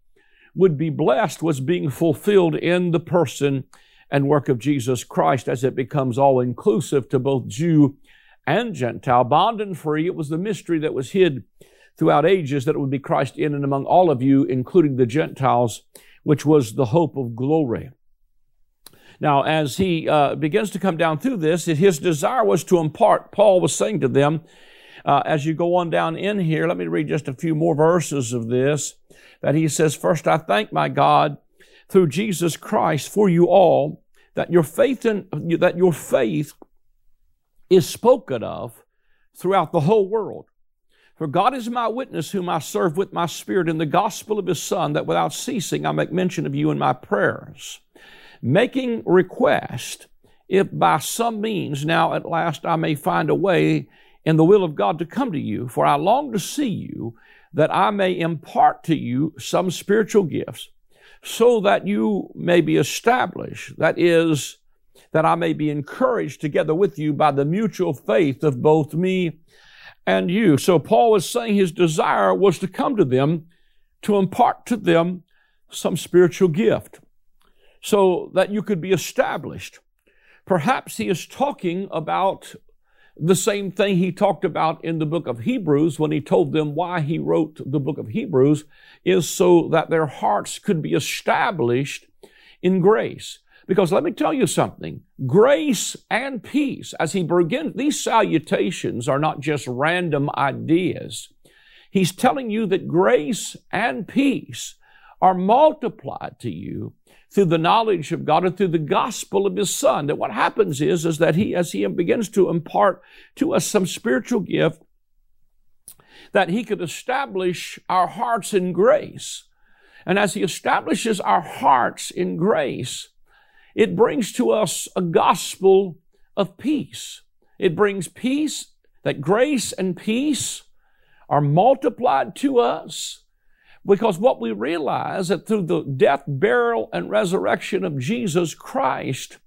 would 0.53 0.77
be 0.77 0.89
blessed 0.89 1.41
was 1.41 1.59
being 1.59 1.89
fulfilled 1.89 2.55
in 2.55 2.91
the 2.91 2.99
person 2.99 3.63
and 4.09 4.27
work 4.27 4.49
of 4.49 4.59
Jesus 4.59 5.03
Christ 5.03 5.47
as 5.47 5.63
it 5.63 5.75
becomes 5.75 6.17
all 6.17 6.39
inclusive 6.39 7.07
to 7.09 7.19
both 7.19 7.47
Jew 7.47 7.95
and 8.45 8.73
Gentile, 8.73 9.23
bond 9.23 9.61
and 9.61 9.77
free. 9.77 10.05
It 10.05 10.15
was 10.15 10.29
the 10.29 10.37
mystery 10.37 10.79
that 10.79 10.93
was 10.93 11.11
hid 11.11 11.43
throughout 11.97 12.25
ages 12.25 12.65
that 12.65 12.75
it 12.75 12.79
would 12.79 12.89
be 12.89 12.99
Christ 12.99 13.37
in 13.37 13.53
and 13.53 13.63
among 13.63 13.85
all 13.85 14.09
of 14.09 14.21
you, 14.21 14.43
including 14.43 14.97
the 14.97 15.05
Gentiles, 15.05 15.83
which 16.23 16.45
was 16.45 16.73
the 16.73 16.85
hope 16.85 17.15
of 17.15 17.35
glory. 17.35 17.91
Now, 19.19 19.43
as 19.43 19.77
he 19.77 20.09
uh, 20.09 20.35
begins 20.35 20.71
to 20.71 20.79
come 20.79 20.97
down 20.97 21.19
through 21.19 21.37
this, 21.37 21.65
his 21.65 21.99
desire 21.99 22.43
was 22.43 22.63
to 22.65 22.79
impart, 22.79 23.31
Paul 23.31 23.61
was 23.61 23.75
saying 23.75 23.99
to 23.99 24.07
them, 24.07 24.41
uh, 25.05 25.21
as 25.25 25.45
you 25.45 25.53
go 25.53 25.75
on 25.75 25.89
down 25.89 26.15
in 26.15 26.39
here, 26.39 26.67
let 26.67 26.77
me 26.77 26.87
read 26.87 27.07
just 27.07 27.27
a 27.27 27.33
few 27.33 27.55
more 27.55 27.75
verses 27.75 28.33
of 28.33 28.47
this. 28.47 28.95
That 29.41 29.55
he 29.55 29.67
says, 29.67 29.95
First, 29.95 30.27
I 30.27 30.37
thank 30.37 30.71
my 30.71 30.89
God 30.89 31.37
through 31.89 32.07
Jesus 32.07 32.57
Christ 32.57 33.09
for 33.09 33.29
you 33.29 33.45
all, 33.45 34.03
that 34.35 34.51
your 34.51 34.63
faith 34.63 35.05
in, 35.05 35.27
that 35.59 35.77
your 35.77 35.93
faith 35.93 36.53
is 37.69 37.87
spoken 37.87 38.43
of 38.43 38.83
throughout 39.35 39.71
the 39.71 39.81
whole 39.81 40.07
world. 40.07 40.45
For 41.15 41.27
God 41.27 41.53
is 41.53 41.69
my 41.69 41.87
witness, 41.87 42.31
whom 42.31 42.49
I 42.49 42.59
serve 42.59 42.97
with 42.97 43.13
my 43.13 43.27
spirit 43.27 43.69
in 43.69 43.77
the 43.77 43.85
gospel 43.85 44.39
of 44.39 44.47
his 44.47 44.61
Son, 44.61 44.93
that 44.93 45.05
without 45.05 45.33
ceasing 45.33 45.85
I 45.85 45.91
make 45.91 46.11
mention 46.11 46.45
of 46.45 46.55
you 46.55 46.71
in 46.71 46.79
my 46.79 46.93
prayers, 46.93 47.79
making 48.41 49.03
request, 49.05 50.07
if 50.49 50.67
by 50.71 50.97
some 50.97 51.39
means 51.39 51.85
now 51.85 52.13
at 52.13 52.25
last 52.25 52.65
I 52.65 52.75
may 52.75 52.95
find 52.95 53.29
a 53.29 53.35
way 53.35 53.87
in 54.25 54.37
the 54.37 54.43
will 54.43 54.63
of 54.63 54.75
God 54.75 54.99
to 54.99 55.05
come 55.05 55.31
to 55.31 55.39
you, 55.39 55.67
for 55.67 55.85
I 55.85 55.95
long 55.95 56.31
to 56.33 56.39
see 56.39 56.69
you, 56.69 57.15
that 57.53 57.73
I 57.73 57.89
may 57.91 58.17
impart 58.17 58.83
to 58.85 58.95
you 58.95 59.33
some 59.37 59.71
spiritual 59.71 60.23
gifts, 60.23 60.69
so 61.23 61.59
that 61.61 61.85
you 61.85 62.31
may 62.35 62.61
be 62.61 62.77
established. 62.77 63.77
That 63.77 63.99
is, 63.99 64.57
that 65.11 65.25
I 65.25 65.35
may 65.35 65.53
be 65.53 65.69
encouraged 65.69 66.41
together 66.41 66.73
with 66.73 66.97
you 66.97 67.13
by 67.13 67.31
the 67.31 67.45
mutual 67.45 67.93
faith 67.93 68.43
of 68.43 68.61
both 68.61 68.93
me 68.93 69.39
and 70.05 70.31
you. 70.31 70.57
So 70.57 70.79
Paul 70.79 71.11
was 71.11 71.29
saying 71.29 71.55
his 71.55 71.71
desire 71.71 72.33
was 72.33 72.59
to 72.59 72.67
come 72.67 72.95
to 72.97 73.05
them 73.05 73.47
to 74.03 74.17
impart 74.17 74.65
to 74.67 74.77
them 74.77 75.23
some 75.69 75.95
spiritual 75.95 76.47
gift 76.47 76.99
so 77.81 78.31
that 78.33 78.51
you 78.51 78.61
could 78.61 78.81
be 78.81 78.91
established. 78.91 79.79
Perhaps 80.45 80.97
he 80.97 81.07
is 81.07 81.27
talking 81.27 81.87
about 81.91 82.55
the 83.23 83.35
same 83.35 83.71
thing 83.71 83.97
he 83.97 84.11
talked 84.11 84.43
about 84.43 84.83
in 84.83 84.97
the 84.97 85.05
book 85.05 85.27
of 85.27 85.41
Hebrews 85.41 85.99
when 85.99 86.11
he 86.11 86.19
told 86.19 86.53
them 86.53 86.73
why 86.73 87.01
he 87.01 87.19
wrote 87.19 87.59
the 87.63 87.79
book 87.79 87.99
of 87.99 88.09
Hebrews 88.09 88.65
is 89.05 89.29
so 89.29 89.69
that 89.69 89.91
their 89.91 90.07
hearts 90.07 90.57
could 90.57 90.81
be 90.81 90.93
established 90.93 92.07
in 92.63 92.81
grace. 92.81 93.37
Because 93.67 93.91
let 93.91 94.03
me 94.03 94.11
tell 94.11 94.33
you 94.33 94.47
something, 94.47 95.01
grace 95.27 95.95
and 96.09 96.41
peace, 96.41 96.93
as 96.99 97.13
he 97.13 97.21
begins, 97.21 97.75
these 97.75 98.03
salutations 98.03 99.07
are 99.07 99.19
not 99.19 99.39
just 99.39 99.67
random 99.67 100.31
ideas. 100.35 101.29
He's 101.91 102.11
telling 102.11 102.49
you 102.49 102.65
that 102.67 102.87
grace 102.87 103.55
and 103.71 104.07
peace 104.07 104.75
are 105.21 105.35
multiplied 105.35 106.37
to 106.39 106.49
you 106.49 106.93
through 107.33 107.45
the 107.45 107.57
knowledge 107.57 108.11
of 108.11 108.25
God 108.25 108.45
and 108.45 108.57
through 108.57 108.67
the 108.69 108.77
gospel 108.77 109.47
of 109.47 109.55
His 109.55 109.73
Son. 109.73 110.07
That 110.07 110.17
what 110.17 110.31
happens 110.31 110.81
is, 110.81 111.05
is 111.05 111.17
that 111.19 111.35
He, 111.35 111.55
as 111.55 111.71
He 111.71 111.85
begins 111.87 112.29
to 112.29 112.49
impart 112.49 113.01
to 113.35 113.53
us 113.53 113.65
some 113.65 113.85
spiritual 113.85 114.41
gift, 114.41 114.83
that 116.33 116.49
He 116.49 116.63
could 116.63 116.81
establish 116.81 117.79
our 117.87 118.07
hearts 118.07 118.53
in 118.53 118.73
grace. 118.73 119.45
And 120.05 120.19
as 120.19 120.33
He 120.33 120.43
establishes 120.43 121.19
our 121.21 121.41
hearts 121.41 122.11
in 122.11 122.35
grace, 122.35 123.09
it 123.75 123.95
brings 123.95 124.33
to 124.33 124.51
us 124.51 124.89
a 124.95 125.01
gospel 125.01 125.99
of 126.35 126.57
peace. 126.57 127.21
It 127.57 127.75
brings 127.75 128.07
peace, 128.07 128.73
that 129.03 129.21
grace 129.21 129.71
and 129.71 129.95
peace 129.95 130.63
are 131.29 131.41
multiplied 131.41 132.35
to 132.37 132.59
us 132.59 133.23
because 133.85 134.17
what 134.17 134.39
we 134.39 134.51
realize 134.51 135.29
that 135.29 135.47
through 135.47 135.63
the 135.63 135.81
death, 135.81 136.23
burial, 136.27 136.89
and 136.93 137.09
resurrection 137.09 137.83
of 137.83 137.97
Jesus 137.97 138.53
Christ, 138.53 139.39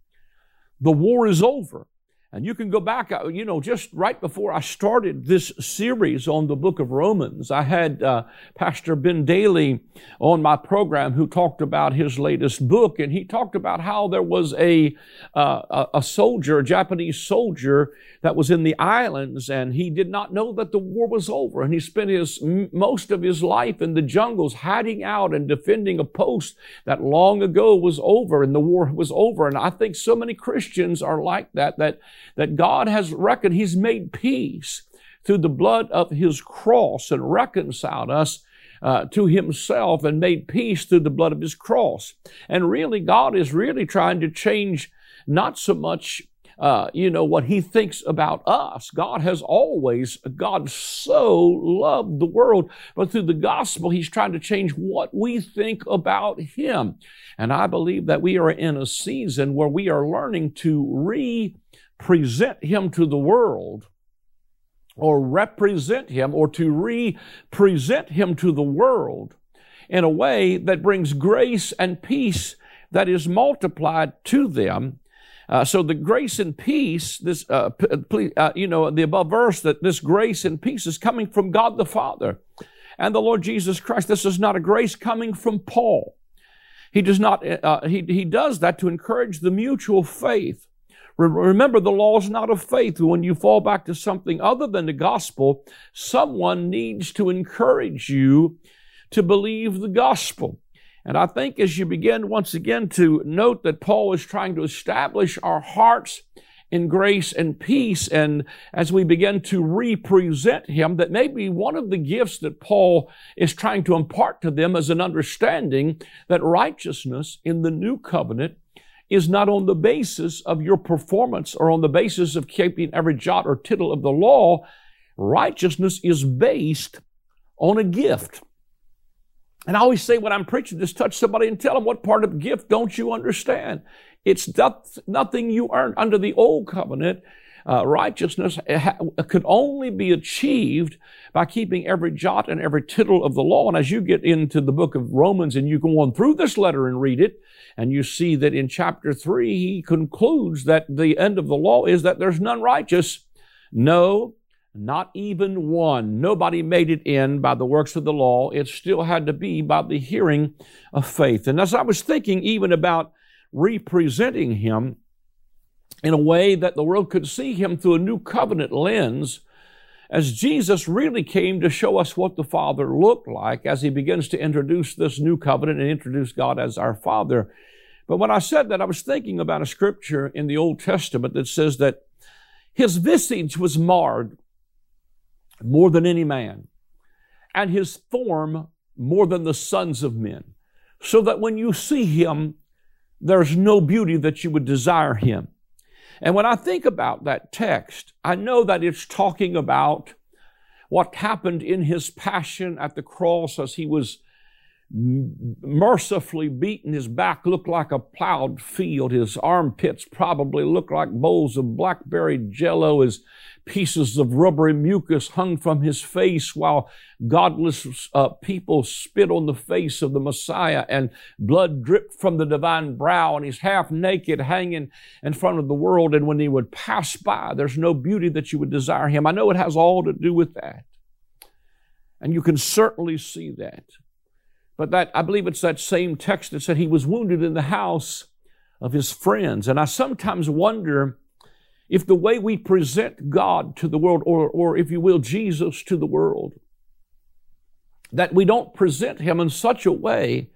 the 0.80 0.92
war 0.92 1.26
is 1.26 1.42
over. 1.42 1.86
And 2.34 2.44
you 2.44 2.52
can 2.52 2.68
go 2.68 2.80
back, 2.80 3.12
uh, 3.12 3.28
you 3.28 3.44
know, 3.44 3.60
just 3.60 3.90
right 3.92 4.20
before 4.20 4.52
I 4.52 4.58
started 4.58 5.24
this 5.24 5.52
series 5.60 6.26
on 6.26 6.48
the 6.48 6.56
book 6.56 6.80
of 6.80 6.90
Romans, 6.90 7.52
I 7.52 7.62
had 7.62 8.02
uh, 8.02 8.24
Pastor 8.56 8.96
Ben 8.96 9.24
Dailey 9.24 9.78
on 10.18 10.42
my 10.42 10.56
program 10.56 11.12
who 11.12 11.28
talked 11.28 11.60
about 11.60 11.92
his 11.92 12.18
latest 12.18 12.66
book, 12.66 12.98
and 12.98 13.12
he 13.12 13.24
talked 13.24 13.54
about 13.54 13.80
how 13.80 14.08
there 14.08 14.20
was 14.20 14.52
a, 14.54 14.96
uh, 15.34 15.86
a 15.94 16.02
soldier, 16.02 16.58
a 16.58 16.64
Japanese 16.64 17.18
soldier, 17.18 17.92
that 18.24 18.34
was 18.34 18.50
in 18.50 18.62
the 18.62 18.76
islands, 18.78 19.50
and 19.50 19.74
he 19.74 19.90
did 19.90 20.08
not 20.08 20.32
know 20.32 20.50
that 20.54 20.72
the 20.72 20.78
war 20.78 21.06
was 21.06 21.28
over, 21.28 21.60
and 21.60 21.74
he 21.74 21.78
spent 21.78 22.08
his 22.08 22.40
most 22.72 23.10
of 23.10 23.20
his 23.20 23.42
life 23.42 23.82
in 23.82 23.92
the 23.92 24.00
jungles, 24.00 24.54
hiding 24.54 25.04
out 25.04 25.34
and 25.34 25.46
defending 25.46 26.00
a 26.00 26.04
post 26.04 26.56
that 26.86 27.02
long 27.02 27.42
ago 27.42 27.76
was 27.76 28.00
over, 28.02 28.42
and 28.42 28.54
the 28.54 28.60
war 28.60 28.90
was 28.94 29.12
over. 29.14 29.46
And 29.46 29.58
I 29.58 29.68
think 29.68 29.94
so 29.94 30.16
many 30.16 30.32
Christians 30.32 31.02
are 31.02 31.22
like 31.22 31.52
that, 31.52 31.76
that 31.76 32.00
that 32.36 32.56
God 32.56 32.88
has 32.88 33.12
reckoned, 33.12 33.54
He's 33.54 33.76
made 33.76 34.12
peace 34.12 34.82
through 35.24 35.38
the 35.38 35.48
blood 35.48 35.90
of 35.90 36.10
His 36.10 36.40
cross 36.40 37.10
and 37.10 37.30
reconciled 37.30 38.10
us 38.10 38.44
uh, 38.82 39.06
to 39.06 39.26
Himself 39.26 40.04
and 40.04 40.20
made 40.20 40.48
peace 40.48 40.84
through 40.84 41.00
the 41.00 41.10
blood 41.10 41.32
of 41.32 41.40
His 41.40 41.54
cross. 41.54 42.14
And 42.48 42.70
really, 42.70 43.00
God 43.00 43.36
is 43.36 43.52
really 43.52 43.86
trying 43.86 44.20
to 44.20 44.30
change 44.30 44.90
not 45.26 45.58
so 45.58 45.74
much 45.74 46.22
uh, 46.58 46.88
you 46.92 47.10
know, 47.10 47.24
what 47.24 47.44
he 47.44 47.60
thinks 47.60 48.02
about 48.06 48.42
us. 48.46 48.90
God 48.90 49.20
has 49.22 49.42
always, 49.42 50.18
God 50.36 50.70
so 50.70 51.40
loved 51.40 52.20
the 52.20 52.26
world, 52.26 52.70
but 52.94 53.10
through 53.10 53.22
the 53.22 53.34
gospel, 53.34 53.90
he's 53.90 54.08
trying 54.08 54.32
to 54.32 54.38
change 54.38 54.72
what 54.72 55.14
we 55.14 55.40
think 55.40 55.82
about 55.86 56.40
him. 56.40 56.96
And 57.38 57.52
I 57.52 57.66
believe 57.66 58.06
that 58.06 58.22
we 58.22 58.38
are 58.38 58.50
in 58.50 58.76
a 58.76 58.86
season 58.86 59.54
where 59.54 59.68
we 59.68 59.88
are 59.88 60.06
learning 60.06 60.52
to 60.52 60.86
re 60.90 61.56
present 62.04 62.62
him 62.62 62.90
to 62.90 63.06
the 63.06 63.16
world 63.16 63.88
or 64.94 65.26
represent 65.26 66.10
him 66.10 66.34
or 66.34 66.46
to 66.46 66.70
re-present 66.70 68.10
him 68.10 68.34
to 68.36 68.52
the 68.52 68.62
world 68.62 69.34
in 69.88 70.04
a 70.04 70.08
way 70.08 70.58
that 70.58 70.82
brings 70.82 71.14
grace 71.14 71.72
and 71.78 72.02
peace 72.02 72.56
that 72.90 73.08
is 73.08 73.26
multiplied 73.26 74.12
to 74.22 74.46
them. 74.46 75.00
Uh, 75.48 75.64
so 75.64 75.82
the 75.82 75.94
grace 75.94 76.38
and 76.38 76.58
peace, 76.58 77.16
this, 77.16 77.48
uh, 77.48 77.70
please, 77.70 78.32
uh, 78.36 78.52
you 78.54 78.66
know, 78.66 78.90
the 78.90 79.02
above 79.02 79.30
verse 79.30 79.62
that 79.62 79.82
this 79.82 79.98
grace 79.98 80.44
and 80.44 80.60
peace 80.60 80.86
is 80.86 80.98
coming 80.98 81.26
from 81.26 81.50
God 81.50 81.78
the 81.78 81.86
Father 81.86 82.40
and 82.98 83.14
the 83.14 83.20
Lord 83.20 83.40
Jesus 83.40 83.80
Christ. 83.80 84.08
This 84.08 84.26
is 84.26 84.38
not 84.38 84.56
a 84.56 84.60
grace 84.60 84.94
coming 84.94 85.32
from 85.32 85.58
Paul. 85.58 86.18
He 86.92 87.00
does 87.00 87.18
not, 87.18 87.42
uh, 87.64 87.88
he, 87.88 88.04
he 88.06 88.26
does 88.26 88.58
that 88.58 88.78
to 88.80 88.88
encourage 88.88 89.40
the 89.40 89.50
mutual 89.50 90.04
faith 90.04 90.66
Remember, 91.16 91.78
the 91.78 91.92
law 91.92 92.18
is 92.18 92.28
not 92.28 92.50
of 92.50 92.62
faith. 92.62 93.00
When 93.00 93.22
you 93.22 93.34
fall 93.34 93.60
back 93.60 93.84
to 93.84 93.94
something 93.94 94.40
other 94.40 94.66
than 94.66 94.86
the 94.86 94.92
gospel, 94.92 95.64
someone 95.92 96.70
needs 96.70 97.12
to 97.12 97.30
encourage 97.30 98.08
you 98.08 98.58
to 99.10 99.22
believe 99.22 99.78
the 99.78 99.88
gospel. 99.88 100.58
And 101.04 101.16
I 101.16 101.26
think 101.26 101.60
as 101.60 101.78
you 101.78 101.86
begin 101.86 102.28
once 102.28 102.54
again 102.54 102.88
to 102.90 103.22
note 103.24 103.62
that 103.62 103.80
Paul 103.80 104.12
is 104.12 104.24
trying 104.24 104.56
to 104.56 104.64
establish 104.64 105.38
our 105.42 105.60
hearts 105.60 106.22
in 106.70 106.88
grace 106.88 107.32
and 107.32 107.60
peace, 107.60 108.08
and 108.08 108.44
as 108.72 108.90
we 108.90 109.04
begin 109.04 109.40
to 109.40 109.62
represent 109.62 110.68
him, 110.68 110.96
that 110.96 111.12
maybe 111.12 111.48
one 111.48 111.76
of 111.76 111.90
the 111.90 111.98
gifts 111.98 112.38
that 112.38 112.58
Paul 112.58 113.08
is 113.36 113.54
trying 113.54 113.84
to 113.84 113.94
impart 113.94 114.42
to 114.42 114.50
them 114.50 114.74
is 114.74 114.90
an 114.90 115.00
understanding 115.00 116.00
that 116.26 116.42
righteousness 116.42 117.38
in 117.44 117.62
the 117.62 117.70
new 117.70 117.98
covenant 117.98 118.56
is 119.10 119.28
not 119.28 119.48
on 119.48 119.66
the 119.66 119.74
basis 119.74 120.40
of 120.42 120.62
your 120.62 120.76
performance 120.76 121.54
or 121.54 121.70
on 121.70 121.80
the 121.80 121.88
basis 121.88 122.36
of 122.36 122.48
keeping 122.48 122.92
every 122.92 123.14
jot 123.14 123.46
or 123.46 123.56
tittle 123.56 123.92
of 123.92 124.02
the 124.02 124.10
law. 124.10 124.66
Righteousness 125.16 126.00
is 126.02 126.24
based 126.24 127.00
on 127.58 127.78
a 127.78 127.84
gift. 127.84 128.42
And 129.66 129.76
I 129.76 129.80
always 129.80 130.02
say 130.02 130.18
when 130.18 130.32
I'm 130.32 130.44
preaching, 130.44 130.78
just 130.78 130.96
touch 130.96 131.16
somebody 131.16 131.48
and 131.48 131.58
tell 131.58 131.74
them 131.74 131.84
what 131.84 132.02
part 132.02 132.24
of 132.24 132.38
gift 132.38 132.68
don't 132.68 132.96
you 132.96 133.12
understand. 133.12 133.82
It's 134.24 134.50
nothing 135.06 135.50
you 135.50 135.68
earned 135.72 135.94
under 135.96 136.18
the 136.18 136.32
old 136.34 136.66
covenant 136.66 137.22
uh, 137.66 137.86
righteousness 137.86 138.58
could 139.28 139.42
only 139.46 139.90
be 139.90 140.12
achieved 140.12 140.98
by 141.32 141.44
keeping 141.44 141.86
every 141.86 142.10
jot 142.10 142.48
and 142.48 142.60
every 142.60 142.82
tittle 142.82 143.24
of 143.24 143.34
the 143.34 143.42
law. 143.42 143.68
And 143.68 143.76
as 143.76 143.90
you 143.90 144.00
get 144.00 144.22
into 144.22 144.60
the 144.60 144.72
book 144.72 144.94
of 144.94 145.12
Romans 145.12 145.56
and 145.56 145.68
you 145.68 145.78
go 145.78 146.00
on 146.00 146.12
through 146.12 146.34
this 146.34 146.58
letter 146.58 146.86
and 146.86 147.00
read 147.00 147.20
it, 147.20 147.40
and 147.76 147.90
you 147.90 148.02
see 148.02 148.36
that 148.36 148.54
in 148.54 148.68
chapter 148.68 149.12
3, 149.12 149.56
he 149.56 149.82
concludes 149.82 150.64
that 150.64 150.86
the 150.88 151.18
end 151.18 151.38
of 151.38 151.46
the 151.46 151.56
law 151.56 151.86
is 151.86 152.02
that 152.02 152.18
there's 152.18 152.40
none 152.40 152.60
righteous. 152.60 153.24
No, 153.72 154.34
not 154.74 155.10
even 155.14 155.68
one. 155.68 156.20
Nobody 156.20 156.62
made 156.62 156.90
it 156.90 157.02
in 157.06 157.40
by 157.40 157.54
the 157.54 157.64
works 157.64 157.96
of 157.96 158.04
the 158.04 158.12
law. 158.12 158.50
It 158.50 158.68
still 158.68 159.04
had 159.04 159.26
to 159.26 159.32
be 159.32 159.62
by 159.62 159.82
the 159.82 159.98
hearing 159.98 160.54
of 160.92 161.06
faith. 161.06 161.48
And 161.48 161.60
as 161.60 161.72
I 161.72 161.82
was 161.82 162.02
thinking 162.02 162.42
even 162.42 162.72
about 162.72 163.12
representing 163.52 164.56
him, 164.56 164.96
in 166.04 166.12
a 166.14 166.18
way 166.18 166.54
that 166.54 166.74
the 166.76 166.84
world 166.84 167.10
could 167.10 167.26
see 167.26 167.54
him 167.54 167.76
through 167.76 167.94
a 167.94 167.98
new 167.98 168.18
covenant 168.18 168.72
lens 168.72 169.40
as 170.10 170.32
Jesus 170.32 170.86
really 170.86 171.22
came 171.22 171.60
to 171.60 171.70
show 171.70 171.96
us 171.96 172.16
what 172.16 172.36
the 172.36 172.44
Father 172.44 172.94
looked 172.94 173.26
like 173.26 173.64
as 173.64 173.82
he 173.82 173.88
begins 173.88 174.28
to 174.28 174.38
introduce 174.38 174.94
this 174.94 175.18
new 175.18 175.36
covenant 175.36 175.80
and 175.80 175.90
introduce 175.90 176.32
God 176.32 176.58
as 176.58 176.76
our 176.76 176.94
Father. 176.94 177.52
But 178.06 178.18
when 178.18 178.30
I 178.30 178.38
said 178.38 178.68
that, 178.68 178.82
I 178.82 178.84
was 178.84 179.00
thinking 179.00 179.40
about 179.40 179.62
a 179.62 179.66
scripture 179.66 180.26
in 180.28 180.46
the 180.46 180.58
Old 180.58 180.78
Testament 180.78 181.32
that 181.34 181.48
says 181.48 181.78
that 181.78 182.02
his 182.74 182.98
visage 182.98 183.56
was 183.56 183.78
marred 183.78 184.36
more 185.62 185.90
than 185.90 186.04
any 186.04 186.24
man, 186.24 186.68
and 187.54 187.70
his 187.70 187.96
form 188.10 188.68
more 188.96 189.26
than 189.26 189.44
the 189.44 189.54
sons 189.54 190.02
of 190.02 190.14
men, 190.14 190.44
so 191.00 191.22
that 191.22 191.40
when 191.40 191.56
you 191.56 191.72
see 191.72 192.04
him, 192.04 192.56
there's 193.20 193.56
no 193.56 193.80
beauty 193.80 194.16
that 194.18 194.44
you 194.44 194.50
would 194.50 194.64
desire 194.64 195.14
him. 195.14 195.48
And 196.20 196.34
when 196.34 196.46
I 196.46 196.56
think 196.56 196.84
about 196.84 197.24
that 197.24 197.52
text, 197.52 198.12
I 198.22 198.34
know 198.34 198.64
that 198.64 198.84
it's 198.84 199.06
talking 199.06 199.56
about 199.56 200.14
what 200.88 201.16
happened 201.16 201.62
in 201.62 201.82
his 201.82 202.10
passion 202.10 202.78
at 202.78 202.94
the 202.94 203.02
cross 203.02 203.58
as 203.58 203.74
he 203.74 203.86
was 203.86 204.18
mercifully 204.90 206.48
beaten. 206.48 206.92
His 206.92 207.08
back 207.08 207.46
looked 207.46 207.68
like 207.68 207.90
a 207.90 207.98
plowed 207.98 208.60
field. 208.60 209.12
His 209.12 209.36
armpits 209.38 210.04
probably 210.04 210.64
looked 210.64 210.92
like 210.92 211.10
bowls 211.10 211.56
of 211.56 211.76
blackberry 211.76 212.38
jello. 212.38 213.00
His 213.00 213.22
pieces 213.64 214.18
of 214.18 214.34
rubbery 214.34 214.74
mucus 214.74 215.28
hung 215.28 215.56
from 215.56 215.82
his 215.82 216.02
face 216.02 216.54
while 216.54 216.90
godless 217.26 218.08
uh, 218.12 218.28
people 218.28 218.82
spit 218.82 219.30
on 219.30 219.46
the 219.46 219.54
face 219.54 220.02
of 220.02 220.12
the 220.12 220.20
Messiah 220.20 220.84
and 220.88 221.10
blood 221.38 221.82
dripped 221.82 222.14
from 222.20 222.36
the 222.36 222.44
divine 222.44 222.96
brow 222.96 223.36
and 223.36 223.44
he's 223.44 223.60
half 223.60 223.90
naked 223.90 224.40
hanging 224.42 224.90
in 225.22 225.32
front 225.32 225.58
of 225.58 225.68
the 225.68 225.74
world. 225.74 226.14
And 226.14 226.26
when 226.26 226.38
he 226.38 226.48
would 226.48 226.70
pass 226.70 227.16
by, 227.16 227.54
there's 227.56 227.78
no 227.78 227.94
beauty 227.94 228.28
that 228.30 228.52
you 228.52 228.58
would 228.58 228.70
desire 228.70 229.08
him. 229.08 229.26
I 229.26 229.32
know 229.32 229.50
it 229.50 229.56
has 229.56 229.76
all 229.76 230.04
to 230.04 230.12
do 230.12 230.34
with 230.34 230.54
that. 230.54 230.84
And 232.20 232.32
you 232.32 232.42
can 232.42 232.56
certainly 232.56 233.18
see 233.18 233.50
that. 233.58 233.84
But 234.76 234.90
that, 234.90 235.10
I 235.14 235.22
believe 235.22 235.46
it's 235.46 235.60
that 235.60 235.78
same 235.78 236.16
text 236.16 236.50
that 236.50 236.60
said 236.60 236.76
he 236.76 236.86
was 236.86 237.06
wounded 237.06 237.42
in 237.42 237.54
the 237.54 237.62
house 237.62 238.24
of 238.80 238.92
his 238.92 239.12
friends. 239.12 239.68
And 239.68 239.78
I 239.78 239.84
sometimes 239.84 240.50
wonder 240.50 241.18
if 241.88 242.06
the 242.06 242.14
way 242.14 242.38
we 242.38 242.56
present 242.56 243.30
God 243.30 243.76
to 243.76 243.88
the 243.88 243.98
world, 243.98 244.22
or, 244.26 244.48
or 244.48 244.76
if 244.76 244.90
you 244.90 245.00
will, 245.00 245.18
Jesus 245.18 245.82
to 245.84 245.96
the 245.96 246.06
world, 246.06 246.54
that 248.12 248.34
we 248.34 248.44
don't 248.44 248.74
present 248.74 249.20
him 249.20 249.40
in 249.40 249.50
such 249.50 249.86
a 249.86 249.92
way 249.92 250.50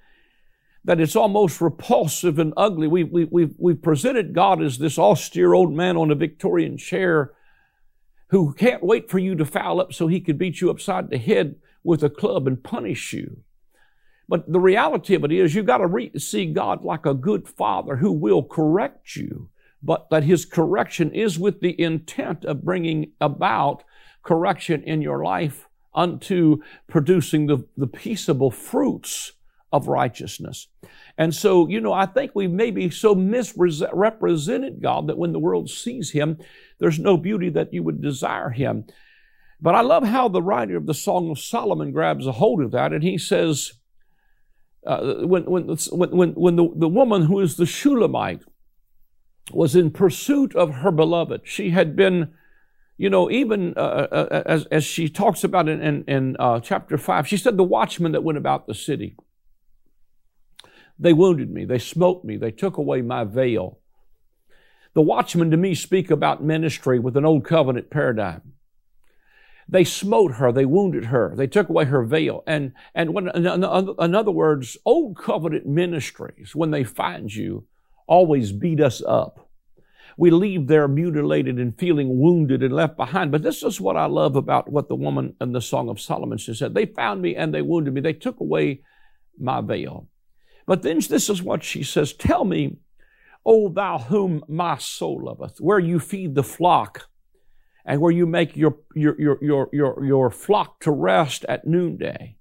that 0.84 1.00
it's 1.00 1.16
almost 1.16 1.60
repulsive 1.60 2.38
and 2.38 2.54
ugly. 2.56 2.88
We, 2.88 3.04
we, 3.04 3.24
we've, 3.24 3.54
we've 3.58 3.82
presented 3.82 4.32
God 4.32 4.62
as 4.62 4.78
this 4.78 4.98
austere 4.98 5.52
old 5.52 5.72
man 5.72 5.96
on 5.96 6.10
a 6.10 6.14
Victorian 6.14 6.78
chair 6.78 7.32
who 8.28 8.52
can't 8.54 8.82
wait 8.82 9.10
for 9.10 9.18
you 9.18 9.34
to 9.34 9.44
foul 9.44 9.80
up 9.80 9.92
so 9.92 10.06
he 10.06 10.20
could 10.20 10.38
beat 10.38 10.60
you 10.60 10.70
upside 10.70 11.10
the 11.10 11.18
head 11.18 11.56
with 11.82 12.02
a 12.02 12.10
club 12.10 12.46
and 12.46 12.62
punish 12.62 13.12
you. 13.12 13.38
But 14.28 14.50
the 14.52 14.60
reality 14.60 15.14
of 15.14 15.24
it 15.24 15.32
is 15.32 15.54
you've 15.54 15.66
got 15.66 15.78
to 15.78 15.86
re- 15.86 16.18
see 16.18 16.46
God 16.46 16.84
like 16.84 17.06
a 17.06 17.14
good 17.14 17.48
father 17.48 17.96
who 17.96 18.12
will 18.12 18.42
correct 18.42 19.16
you, 19.16 19.48
but 19.82 20.10
that 20.10 20.24
his 20.24 20.44
correction 20.44 21.12
is 21.12 21.38
with 21.38 21.60
the 21.60 21.80
intent 21.80 22.44
of 22.44 22.64
bringing 22.64 23.12
about 23.20 23.84
correction 24.22 24.82
in 24.82 25.00
your 25.00 25.24
life 25.24 25.68
unto 25.94 26.58
producing 26.86 27.46
the, 27.46 27.66
the 27.76 27.86
peaceable 27.86 28.50
fruits 28.50 29.32
of 29.72 29.88
righteousness. 29.88 30.68
And 31.16 31.34
so, 31.34 31.68
you 31.68 31.80
know, 31.80 31.92
I 31.92 32.06
think 32.06 32.32
we 32.34 32.46
maybe 32.46 32.90
so 32.90 33.14
misrepresented 33.14 34.82
God 34.82 35.08
that 35.08 35.18
when 35.18 35.32
the 35.32 35.38
world 35.38 35.68
sees 35.68 36.10
him, 36.10 36.38
there's 36.78 36.98
no 36.98 37.16
beauty 37.16 37.48
that 37.50 37.72
you 37.72 37.82
would 37.82 38.00
desire 38.00 38.50
him. 38.50 38.84
But 39.60 39.74
I 39.74 39.80
love 39.80 40.04
how 40.04 40.28
the 40.28 40.42
writer 40.42 40.76
of 40.76 40.86
the 40.86 40.94
Song 40.94 41.30
of 41.30 41.38
Solomon 41.38 41.90
grabs 41.90 42.26
a 42.26 42.32
hold 42.32 42.62
of 42.62 42.70
that 42.70 42.92
and 42.92 43.02
he 43.02 43.18
says, 43.18 43.72
uh, 44.86 45.26
when, 45.26 45.44
when, 45.44 45.76
when, 45.92 46.32
when 46.32 46.56
the, 46.56 46.68
the 46.74 46.88
woman 46.88 47.22
who 47.22 47.40
is 47.40 47.56
the 47.56 47.66
Shulamite 47.66 48.42
was 49.52 49.74
in 49.74 49.90
pursuit 49.90 50.54
of 50.54 50.76
her 50.76 50.90
beloved, 50.90 51.42
she 51.44 51.70
had 51.70 51.96
been, 51.96 52.32
you 52.96 53.10
know, 53.10 53.30
even 53.30 53.74
uh, 53.76 53.80
uh, 53.80 54.28
uh 54.30 54.42
as, 54.46 54.66
as 54.66 54.84
she 54.84 55.08
talks 55.08 55.44
about 55.44 55.68
in, 55.68 55.80
in, 55.80 56.04
in 56.04 56.36
uh, 56.38 56.60
chapter 56.60 56.96
5, 56.96 57.26
she 57.26 57.36
said, 57.36 57.56
The 57.56 57.64
watchmen 57.64 58.12
that 58.12 58.24
went 58.24 58.38
about 58.38 58.66
the 58.66 58.74
city, 58.74 59.16
they 60.98 61.12
wounded 61.12 61.50
me, 61.50 61.64
they 61.64 61.78
smote 61.78 62.24
me, 62.24 62.36
they 62.36 62.50
took 62.50 62.76
away 62.76 63.02
my 63.02 63.24
veil. 63.24 63.78
The 64.94 65.02
watchmen 65.02 65.50
to 65.50 65.56
me 65.56 65.74
speak 65.74 66.10
about 66.10 66.42
ministry 66.42 66.98
with 66.98 67.16
an 67.16 67.24
old 67.24 67.44
covenant 67.44 67.90
paradigm. 67.90 68.54
They 69.68 69.84
smote 69.84 70.32
her, 70.32 70.50
they 70.50 70.64
wounded 70.64 71.06
her, 71.06 71.34
they 71.36 71.46
took 71.46 71.68
away 71.68 71.84
her 71.84 72.02
veil. 72.02 72.42
And, 72.46 72.72
and 72.94 73.12
when, 73.12 73.28
in 73.28 74.14
other 74.14 74.30
words, 74.30 74.78
old 74.86 75.16
covenant 75.18 75.66
ministries, 75.66 76.54
when 76.54 76.70
they 76.70 76.84
find 76.84 77.34
you, 77.34 77.66
always 78.06 78.50
beat 78.50 78.80
us 78.80 79.02
up. 79.06 79.50
We 80.16 80.30
leave 80.30 80.66
there 80.66 80.88
mutilated 80.88 81.58
and 81.58 81.78
feeling 81.78 82.18
wounded 82.18 82.62
and 82.62 82.74
left 82.74 82.96
behind. 82.96 83.30
But 83.30 83.42
this 83.42 83.62
is 83.62 83.80
what 83.80 83.96
I 83.96 84.06
love 84.06 84.34
about 84.34 84.72
what 84.72 84.88
the 84.88 84.96
woman 84.96 85.36
in 85.40 85.52
the 85.52 85.60
Song 85.60 85.88
of 85.88 86.00
Solomon 86.00 86.38
said. 86.38 86.74
They 86.74 86.86
found 86.86 87.22
me 87.22 87.36
and 87.36 87.54
they 87.54 87.62
wounded 87.62 87.94
me. 87.94 88.00
They 88.00 88.14
took 88.14 88.40
away 88.40 88.80
my 89.38 89.60
veil. 89.60 90.08
But 90.66 90.82
then 90.82 90.98
this 91.08 91.30
is 91.30 91.42
what 91.42 91.62
she 91.62 91.84
says 91.84 92.12
Tell 92.12 92.44
me, 92.44 92.78
O 93.46 93.68
thou 93.68 93.98
whom 93.98 94.44
my 94.48 94.78
soul 94.78 95.24
loveth, 95.24 95.60
where 95.60 95.78
you 95.78 96.00
feed 96.00 96.34
the 96.34 96.42
flock 96.42 97.08
and 97.88 98.02
where 98.02 98.12
you 98.12 98.26
make 98.26 98.54
your, 98.54 98.76
your, 98.94 99.18
your, 99.18 99.38
your, 99.40 99.68
your, 99.72 100.04
your 100.04 100.30
flock 100.30 100.78
to 100.80 100.90
rest 100.90 101.46
at 101.48 101.66
noonday. 101.66 102.36